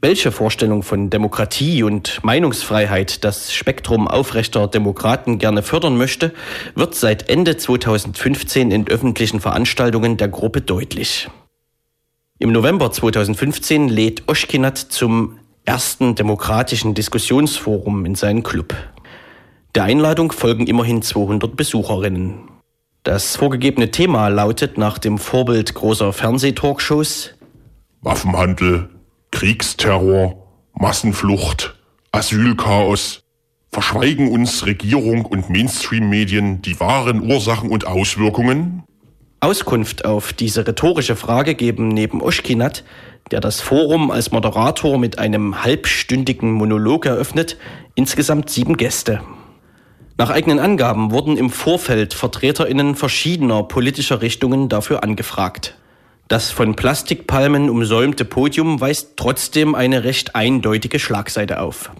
Welche 0.00 0.32
Vorstellung 0.32 0.82
von 0.82 1.10
Demokratie 1.10 1.82
und 1.82 2.24
Meinungsfreiheit 2.24 3.24
das 3.24 3.52
Spektrum 3.52 4.08
aufrechter 4.08 4.66
Demokraten 4.66 5.38
gerne 5.38 5.62
fördern 5.62 5.98
möchte, 5.98 6.32
wird 6.74 6.94
seit 6.94 7.28
Ende 7.28 7.58
2015 7.58 8.70
in 8.70 8.88
öffentlichen 8.88 9.40
Veranstaltungen 9.40 10.16
der 10.16 10.28
Gruppe 10.28 10.62
deutlich. 10.62 11.28
Im 12.38 12.52
November 12.52 12.90
2015 12.90 13.88
lädt 13.88 14.28
Oschkinat 14.28 14.78
zum 14.78 15.38
ersten 15.66 16.14
demokratischen 16.14 16.94
Diskussionsforum 16.94 18.06
in 18.06 18.14
seinen 18.14 18.42
Club. 18.42 18.74
Der 19.74 19.84
Einladung 19.84 20.32
folgen 20.32 20.66
immerhin 20.66 21.02
200 21.02 21.56
Besucherinnen. 21.56 22.48
Das 23.02 23.36
vorgegebene 23.36 23.90
Thema 23.90 24.28
lautet 24.28 24.78
nach 24.78 24.98
dem 24.98 25.18
Vorbild 25.18 25.74
großer 25.74 26.12
Fernsehtalkshows 26.12 27.34
Waffenhandel, 28.00 28.88
Kriegsterror, 29.32 30.46
Massenflucht, 30.72 31.76
Asylchaos. 32.12 33.22
Verschweigen 33.68 34.30
uns 34.30 34.64
Regierung 34.64 35.26
und 35.26 35.50
Mainstream-Medien 35.50 36.62
die 36.62 36.78
wahren 36.78 37.20
Ursachen 37.20 37.70
und 37.70 37.86
Auswirkungen? 37.86 38.84
Auskunft 39.40 40.04
auf 40.04 40.32
diese 40.32 40.66
rhetorische 40.66 41.16
Frage 41.16 41.54
geben 41.54 41.88
neben 41.88 42.22
Oschkinat, 42.22 42.84
der 43.30 43.40
das 43.40 43.60
Forum 43.60 44.10
als 44.10 44.30
Moderator 44.30 44.98
mit 44.98 45.18
einem 45.18 45.64
halbstündigen 45.64 46.52
Monolog 46.52 47.06
eröffnet, 47.06 47.56
insgesamt 47.94 48.50
sieben 48.50 48.76
Gäste. 48.76 49.20
Nach 50.18 50.30
eigenen 50.30 50.58
Angaben 50.58 51.10
wurden 51.10 51.36
im 51.36 51.50
Vorfeld 51.50 52.14
VertreterInnen 52.14 52.94
verschiedener 52.94 53.62
politischer 53.64 54.22
Richtungen 54.22 54.68
dafür 54.68 55.02
angefragt. 55.02 55.76
Das 56.28 56.50
von 56.50 56.74
Plastikpalmen 56.74 57.68
umsäumte 57.70 58.24
Podium 58.24 58.80
weist 58.80 59.16
trotzdem 59.16 59.74
eine 59.74 60.04
recht 60.04 60.34
eindeutige 60.34 60.98
Schlagseite 60.98 61.60
auf. 61.60 61.90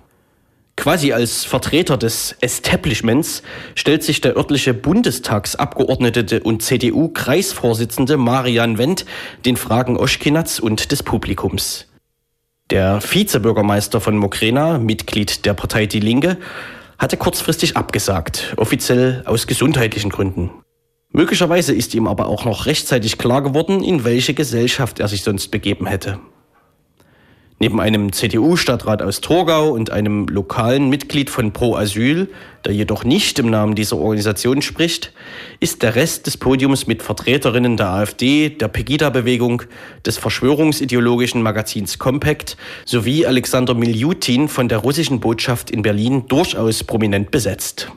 Quasi 0.77 1.13
als 1.13 1.45
Vertreter 1.45 1.97
des 1.97 2.37
Establishments 2.41 3.43
stellt 3.75 4.03
sich 4.05 4.21
der 4.21 4.37
örtliche 4.37 4.75
Bundestagsabgeordnete 4.75 6.41
und 6.41 6.63
CDU-Kreisvorsitzende 6.63 8.19
Marian 8.19 8.79
Wendt 8.79 9.07
den 9.45 9.57
Fragen 9.57 9.97
Oschkinats 9.97 10.61
und 10.61 10.93
des 10.93 11.03
Publikums. 11.03 11.87
Der 12.71 13.01
Vizebürgermeister 13.01 14.01
von 14.01 14.17
Mokrena, 14.17 14.79
Mitglied 14.79 15.47
der 15.47 15.55
Partei 15.55 15.87
Die 15.87 16.01
Linke, 16.01 16.37
hatte 16.99 17.17
kurzfristig 17.17 17.77
abgesagt, 17.77 18.55
offiziell 18.57 19.23
aus 19.27 19.47
gesundheitlichen 19.47 20.11
Gründen. 20.11 20.51
Möglicherweise 21.11 21.75
ist 21.75 21.95
ihm 21.95 22.07
aber 22.07 22.27
auch 22.27 22.45
noch 22.45 22.67
rechtzeitig 22.67 23.19
klar 23.19 23.43
geworden, 23.43 23.83
in 23.83 24.05
welche 24.05 24.35
Gesellschaft 24.35 25.01
er 25.01 25.09
sich 25.09 25.23
sonst 25.23 25.49
begeben 25.49 25.87
hätte. 25.87 26.19
Neben 27.59 27.81
einem 27.81 28.13
CDU-Stadtrat 28.13 29.01
aus 29.01 29.23
Torgau 29.23 29.71
und 29.71 29.91
einem 29.91 30.27
lokalen 30.27 30.91
Mitglied 30.91 31.31
von 31.31 31.53
Pro 31.55 31.75
Asyl, 31.75 32.29
der 32.67 32.75
jedoch 32.75 33.03
nicht 33.03 33.39
im 33.39 33.49
Namen 33.49 33.75
dieser 33.75 33.97
Organisation 33.97 34.61
spricht, 34.61 35.15
ist 35.59 35.83
der 35.83 35.95
Rest 35.95 36.27
des 36.27 36.37
Podiums 36.37 36.87
mit 36.87 37.03
Vertreterinnen 37.03 37.79
der 37.79 37.89
AfD, 37.89 38.51
der 38.51 38.69
Pegida-Bewegung, 38.69 39.63
des 40.05 40.19
verschwörungsideologischen 40.19 41.41
Magazins 41.41 41.99
Compact 41.99 42.59
sowie 42.85 43.25
Alexander 43.25 43.73
Miljutin 43.73 44.49
von 44.49 44.69
der 44.69 44.79
russischen 44.79 45.21
Botschaft 45.21 45.71
in 45.71 45.81
Berlin 45.81 46.29
durchaus 46.29 46.85
prominent 46.85 47.31
besetzt. 47.31 47.91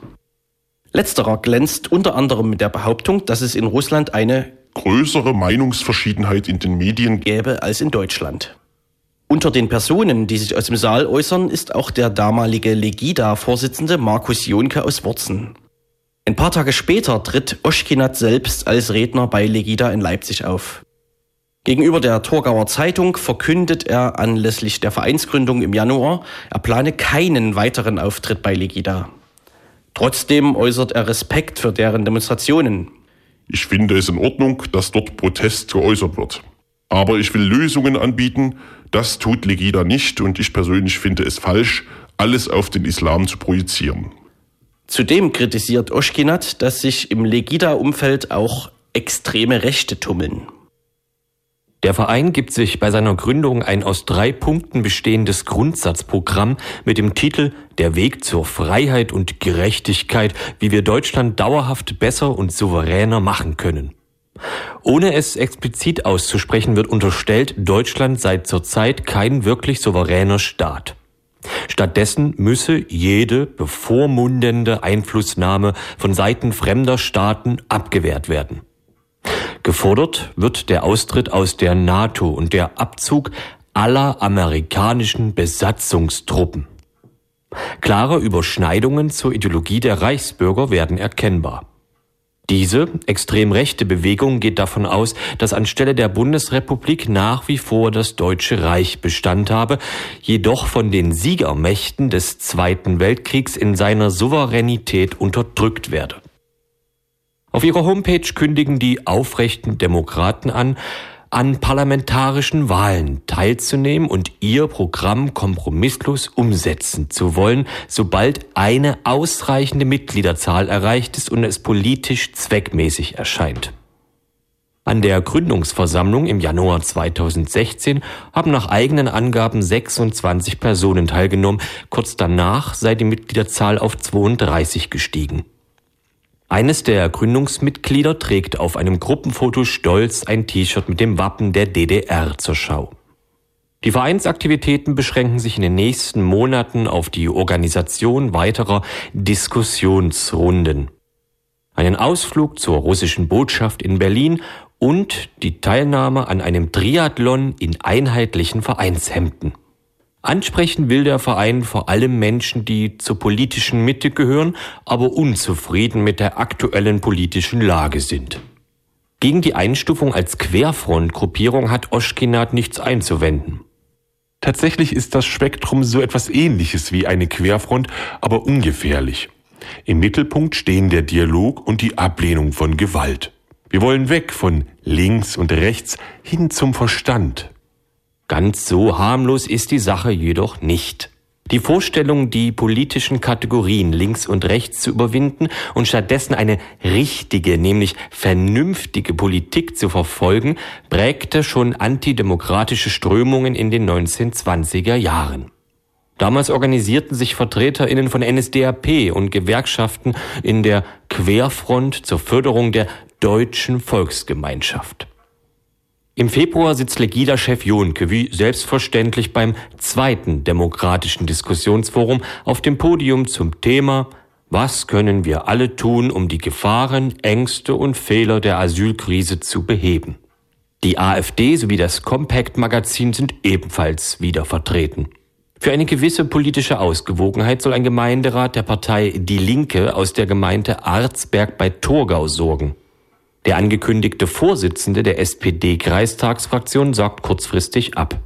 Letzterer 0.94 1.36
glänzt 1.36 1.92
unter 1.92 2.14
anderem 2.14 2.48
mit 2.48 2.62
der 2.62 2.70
Behauptung, 2.70 3.26
dass 3.26 3.42
es 3.42 3.54
in 3.54 3.66
Russland 3.66 4.14
eine 4.14 4.52
größere 4.72 5.34
Meinungsverschiedenheit 5.34 6.48
in 6.48 6.58
den 6.58 6.78
Medien 6.78 7.20
gäbe 7.20 7.62
als 7.62 7.82
in 7.82 7.90
Deutschland. 7.90 8.56
Unter 9.32 9.52
den 9.52 9.68
Personen, 9.68 10.26
die 10.26 10.38
sich 10.38 10.56
aus 10.56 10.64
dem 10.64 10.74
Saal 10.74 11.06
äußern, 11.06 11.50
ist 11.50 11.72
auch 11.72 11.92
der 11.92 12.10
damalige 12.10 12.74
Legida-Vorsitzende 12.74 13.96
Markus 13.96 14.46
Jonke 14.46 14.84
aus 14.84 15.04
Wurzen. 15.04 15.54
Ein 16.24 16.34
paar 16.34 16.50
Tage 16.50 16.72
später 16.72 17.22
tritt 17.22 17.58
Oschkinat 17.62 18.16
selbst 18.16 18.66
als 18.66 18.92
Redner 18.92 19.28
bei 19.28 19.46
Legida 19.46 19.92
in 19.92 20.00
Leipzig 20.00 20.44
auf. 20.44 20.84
Gegenüber 21.62 22.00
der 22.00 22.22
Torgauer 22.22 22.66
Zeitung 22.66 23.16
verkündet 23.16 23.86
er 23.86 24.18
anlässlich 24.18 24.80
der 24.80 24.90
Vereinsgründung 24.90 25.62
im 25.62 25.74
Januar, 25.74 26.24
er 26.50 26.58
plane 26.58 26.90
keinen 26.90 27.54
weiteren 27.54 28.00
Auftritt 28.00 28.42
bei 28.42 28.54
Legida. 28.54 29.10
Trotzdem 29.94 30.56
äußert 30.56 30.90
er 30.90 31.06
Respekt 31.06 31.60
für 31.60 31.72
deren 31.72 32.04
Demonstrationen. 32.04 32.90
Ich 33.46 33.66
finde 33.66 33.96
es 33.96 34.08
in 34.08 34.18
Ordnung, 34.18 34.64
dass 34.72 34.90
dort 34.90 35.16
Protest 35.16 35.72
geäußert 35.72 36.16
wird. 36.16 36.42
Aber 36.90 37.18
ich 37.18 37.32
will 37.32 37.42
Lösungen 37.42 37.96
anbieten, 37.96 38.56
das 38.90 39.18
tut 39.18 39.46
Legida 39.46 39.84
nicht 39.84 40.20
und 40.20 40.38
ich 40.38 40.52
persönlich 40.52 40.98
finde 40.98 41.22
es 41.22 41.38
falsch, 41.38 41.84
alles 42.18 42.48
auf 42.48 42.68
den 42.68 42.84
Islam 42.84 43.26
zu 43.26 43.38
projizieren. 43.38 44.12
Zudem 44.86 45.32
kritisiert 45.32 45.92
Oschkinat, 45.92 46.60
dass 46.62 46.80
sich 46.80 47.12
im 47.12 47.24
Legida-Umfeld 47.24 48.32
auch 48.32 48.72
extreme 48.92 49.62
Rechte 49.62 50.00
tummeln. 50.00 50.48
Der 51.84 51.94
Verein 51.94 52.32
gibt 52.32 52.52
sich 52.52 52.78
bei 52.78 52.90
seiner 52.90 53.14
Gründung 53.14 53.62
ein 53.62 53.82
aus 53.82 54.04
drei 54.04 54.32
Punkten 54.32 54.82
bestehendes 54.82 55.46
Grundsatzprogramm 55.46 56.58
mit 56.84 56.98
dem 56.98 57.14
Titel 57.14 57.52
Der 57.78 57.94
Weg 57.94 58.22
zur 58.22 58.44
Freiheit 58.44 59.12
und 59.12 59.40
Gerechtigkeit, 59.40 60.34
wie 60.58 60.72
wir 60.72 60.82
Deutschland 60.82 61.40
dauerhaft 61.40 61.98
besser 61.98 62.36
und 62.36 62.52
souveräner 62.52 63.20
machen 63.20 63.56
können. 63.56 63.94
Ohne 64.82 65.14
es 65.14 65.36
explizit 65.36 66.04
auszusprechen, 66.04 66.76
wird 66.76 66.88
unterstellt, 66.88 67.54
Deutschland 67.56 68.20
sei 68.20 68.38
zurzeit 68.38 69.06
kein 69.06 69.44
wirklich 69.44 69.80
souveräner 69.80 70.38
Staat. 70.38 70.96
Stattdessen 71.68 72.34
müsse 72.36 72.84
jede 72.88 73.46
bevormundende 73.46 74.82
Einflussnahme 74.82 75.74
von 75.98 76.14
Seiten 76.14 76.52
fremder 76.52 76.98
Staaten 76.98 77.58
abgewehrt 77.68 78.28
werden. 78.28 78.62
Gefordert 79.62 80.30
wird 80.36 80.70
der 80.70 80.84
Austritt 80.84 81.32
aus 81.32 81.56
der 81.56 81.74
NATO 81.74 82.28
und 82.28 82.52
der 82.52 82.78
Abzug 82.78 83.30
aller 83.74 84.22
amerikanischen 84.22 85.34
Besatzungstruppen. 85.34 86.66
Klare 87.80 88.18
Überschneidungen 88.18 89.10
zur 89.10 89.32
Ideologie 89.32 89.80
der 89.80 90.00
Reichsbürger 90.00 90.70
werden 90.70 90.98
erkennbar. 90.98 91.69
Diese 92.48 92.88
extrem 93.06 93.52
rechte 93.52 93.84
Bewegung 93.84 94.40
geht 94.40 94.58
davon 94.58 94.84
aus, 94.84 95.14
dass 95.38 95.52
anstelle 95.52 95.94
der 95.94 96.08
Bundesrepublik 96.08 97.08
nach 97.08 97.46
wie 97.46 97.58
vor 97.58 97.92
das 97.92 98.16
Deutsche 98.16 98.64
Reich 98.64 99.00
Bestand 99.00 99.50
habe, 99.50 99.78
jedoch 100.20 100.66
von 100.66 100.90
den 100.90 101.12
Siegermächten 101.12 102.10
des 102.10 102.38
Zweiten 102.38 102.98
Weltkriegs 102.98 103.56
in 103.56 103.76
seiner 103.76 104.10
Souveränität 104.10 105.20
unterdrückt 105.20 105.92
werde. 105.92 106.16
Auf 107.52 107.64
ihrer 107.64 107.84
Homepage 107.84 108.32
kündigen 108.34 108.78
die 108.78 109.06
aufrechten 109.06 109.78
Demokraten 109.78 110.50
an, 110.50 110.76
an 111.30 111.60
parlamentarischen 111.60 112.68
Wahlen 112.68 113.22
teilzunehmen 113.26 114.08
und 114.08 114.32
ihr 114.40 114.66
Programm 114.66 115.32
kompromisslos 115.32 116.26
umsetzen 116.28 117.08
zu 117.08 117.36
wollen, 117.36 117.66
sobald 117.86 118.46
eine 118.54 118.98
ausreichende 119.04 119.84
Mitgliederzahl 119.84 120.68
erreicht 120.68 121.16
ist 121.16 121.30
und 121.30 121.44
es 121.44 121.60
politisch 121.60 122.32
zweckmäßig 122.32 123.16
erscheint. 123.16 123.72
An 124.82 125.02
der 125.02 125.20
Gründungsversammlung 125.20 126.26
im 126.26 126.40
Januar 126.40 126.80
2016 126.80 128.02
haben 128.32 128.50
nach 128.50 128.66
eigenen 128.66 129.06
Angaben 129.06 129.62
26 129.62 130.58
Personen 130.58 131.06
teilgenommen, 131.06 131.60
kurz 131.90 132.16
danach 132.16 132.74
sei 132.74 132.96
die 132.96 133.04
Mitgliederzahl 133.04 133.78
auf 133.78 133.96
32 133.96 134.90
gestiegen. 134.90 135.44
Eines 136.50 136.82
der 136.82 137.08
Gründungsmitglieder 137.08 138.18
trägt 138.18 138.58
auf 138.58 138.76
einem 138.76 138.98
Gruppenfoto 138.98 139.64
stolz 139.64 140.24
ein 140.24 140.48
T-Shirt 140.48 140.88
mit 140.88 140.98
dem 140.98 141.16
Wappen 141.16 141.52
der 141.52 141.66
DDR 141.66 142.36
zur 142.38 142.56
Schau. 142.56 142.90
Die 143.84 143.92
Vereinsaktivitäten 143.92 144.96
beschränken 144.96 145.38
sich 145.38 145.54
in 145.54 145.62
den 145.62 145.76
nächsten 145.76 146.24
Monaten 146.24 146.88
auf 146.88 147.08
die 147.08 147.28
Organisation 147.28 148.34
weiterer 148.34 148.82
Diskussionsrunden. 149.12 150.90
Einen 151.76 151.94
Ausflug 151.94 152.58
zur 152.58 152.78
russischen 152.78 153.28
Botschaft 153.28 153.80
in 153.80 154.00
Berlin 154.00 154.42
und 154.80 155.28
die 155.44 155.60
Teilnahme 155.60 156.26
an 156.26 156.40
einem 156.40 156.72
Triathlon 156.72 157.54
in 157.60 157.80
einheitlichen 157.80 158.62
Vereinshemden. 158.62 159.52
Ansprechen 160.22 160.90
will 160.90 161.04
der 161.04 161.18
Verein 161.18 161.62
vor 161.62 161.88
allem 161.88 162.18
Menschen, 162.18 162.64
die 162.66 162.98
zur 162.98 163.18
politischen 163.18 163.84
Mitte 163.84 164.10
gehören, 164.10 164.56
aber 164.84 165.12
unzufrieden 165.12 166.04
mit 166.04 166.20
der 166.20 166.38
aktuellen 166.38 167.00
politischen 167.00 167.60
Lage 167.60 168.00
sind. 168.00 168.40
Gegen 169.20 169.40
die 169.40 169.54
Einstufung 169.54 170.14
als 170.14 170.38
Querfrontgruppierung 170.38 171.70
hat 171.70 171.92
Oschkinat 171.92 172.52
nichts 172.52 172.80
einzuwenden. 172.80 173.60
Tatsächlich 174.42 174.94
ist 174.94 175.14
das 175.14 175.26
Spektrum 175.26 175.84
so 175.84 176.00
etwas 176.00 176.28
ähnliches 176.30 176.92
wie 176.92 177.06
eine 177.06 177.26
Querfront, 177.26 177.88
aber 178.20 178.44
ungefährlich. 178.44 179.28
Im 179.84 180.00
Mittelpunkt 180.00 180.54
stehen 180.54 180.88
der 180.88 181.02
Dialog 181.02 181.66
und 181.66 181.82
die 181.82 181.98
Ablehnung 181.98 182.52
von 182.52 182.76
Gewalt. 182.76 183.32
Wir 183.68 183.82
wollen 183.82 184.08
weg 184.08 184.32
von 184.32 184.64
links 184.82 185.36
und 185.36 185.52
rechts 185.52 185.98
hin 186.22 186.50
zum 186.50 186.74
Verstand. 186.74 187.49
Ganz 188.30 188.64
so 188.64 188.96
harmlos 188.96 189.48
ist 189.48 189.72
die 189.72 189.80
Sache 189.80 190.12
jedoch 190.12 190.60
nicht. 190.60 191.10
Die 191.50 191.58
Vorstellung, 191.58 192.30
die 192.30 192.52
politischen 192.52 193.20
Kategorien 193.20 193.92
links 193.92 194.24
und 194.24 194.44
rechts 194.44 194.82
zu 194.82 194.90
überwinden 194.90 195.48
und 195.74 195.88
stattdessen 195.88 196.34
eine 196.34 196.58
richtige, 196.84 197.58
nämlich 197.58 197.96
vernünftige 198.10 199.14
Politik 199.14 199.76
zu 199.76 199.88
verfolgen, 199.88 200.58
prägte 200.90 201.42
schon 201.42 201.74
antidemokratische 201.74 202.88
Strömungen 202.88 203.56
in 203.56 203.72
den 203.72 203.90
1920er 203.90 204.94
Jahren. 204.94 205.50
Damals 206.16 206.50
organisierten 206.50 207.16
sich 207.16 207.34
VertreterInnen 207.34 208.10
von 208.10 208.20
NSDAP 208.20 209.10
und 209.12 209.30
Gewerkschaften 209.30 210.14
in 210.44 210.62
der 210.62 210.84
Querfront 211.08 212.06
zur 212.06 212.20
Förderung 212.20 212.70
der 212.70 212.86
deutschen 213.18 213.80
Volksgemeinschaft. 213.80 215.09
Im 216.20 216.28
Februar 216.28 216.74
sitzt 216.74 216.98
Legida-Chef 216.98 217.64
Jonke 217.64 218.10
wie 218.10 218.28
selbstverständlich 218.30 219.32
beim 219.32 219.54
zweiten 219.78 220.44
demokratischen 220.44 221.26
Diskussionsforum 221.26 222.20
auf 222.44 222.60
dem 222.60 222.76
Podium 222.76 223.26
zum 223.26 223.62
Thema 223.62 224.10
Was 224.50 224.86
können 224.86 225.24
wir 225.24 225.48
alle 225.48 225.76
tun, 225.76 226.10
um 226.10 226.28
die 226.28 226.36
Gefahren, 226.36 227.14
Ängste 227.22 227.74
und 227.74 227.96
Fehler 227.96 228.40
der 228.40 228.58
Asylkrise 228.58 229.40
zu 229.40 229.64
beheben? 229.64 230.18
Die 230.84 230.98
AfD 230.98 231.56
sowie 231.56 231.78
das 231.78 232.02
Compact-Magazin 232.02 233.14
sind 233.14 233.32
ebenfalls 233.42 234.20
wieder 234.20 234.44
vertreten. 234.44 235.08
Für 235.58 235.72
eine 235.72 235.86
gewisse 235.86 236.26
politische 236.26 236.80
Ausgewogenheit 236.80 237.62
soll 237.62 237.72
ein 237.72 237.82
Gemeinderat 237.82 238.56
der 238.56 238.62
Partei 238.62 239.14
Die 239.16 239.38
Linke 239.38 239.96
aus 239.96 240.12
der 240.12 240.26
Gemeinde 240.26 240.84
Arzberg 240.84 241.56
bei 241.56 241.70
Torgau 241.70 242.28
sorgen. 242.28 242.76
Der 243.46 243.56
angekündigte 243.56 244.26
Vorsitzende 244.26 245.02
der 245.02 245.18
SPD-Kreistagsfraktion 245.18 246.92
sagt 246.92 247.22
kurzfristig 247.22 247.96
ab. 247.96 248.20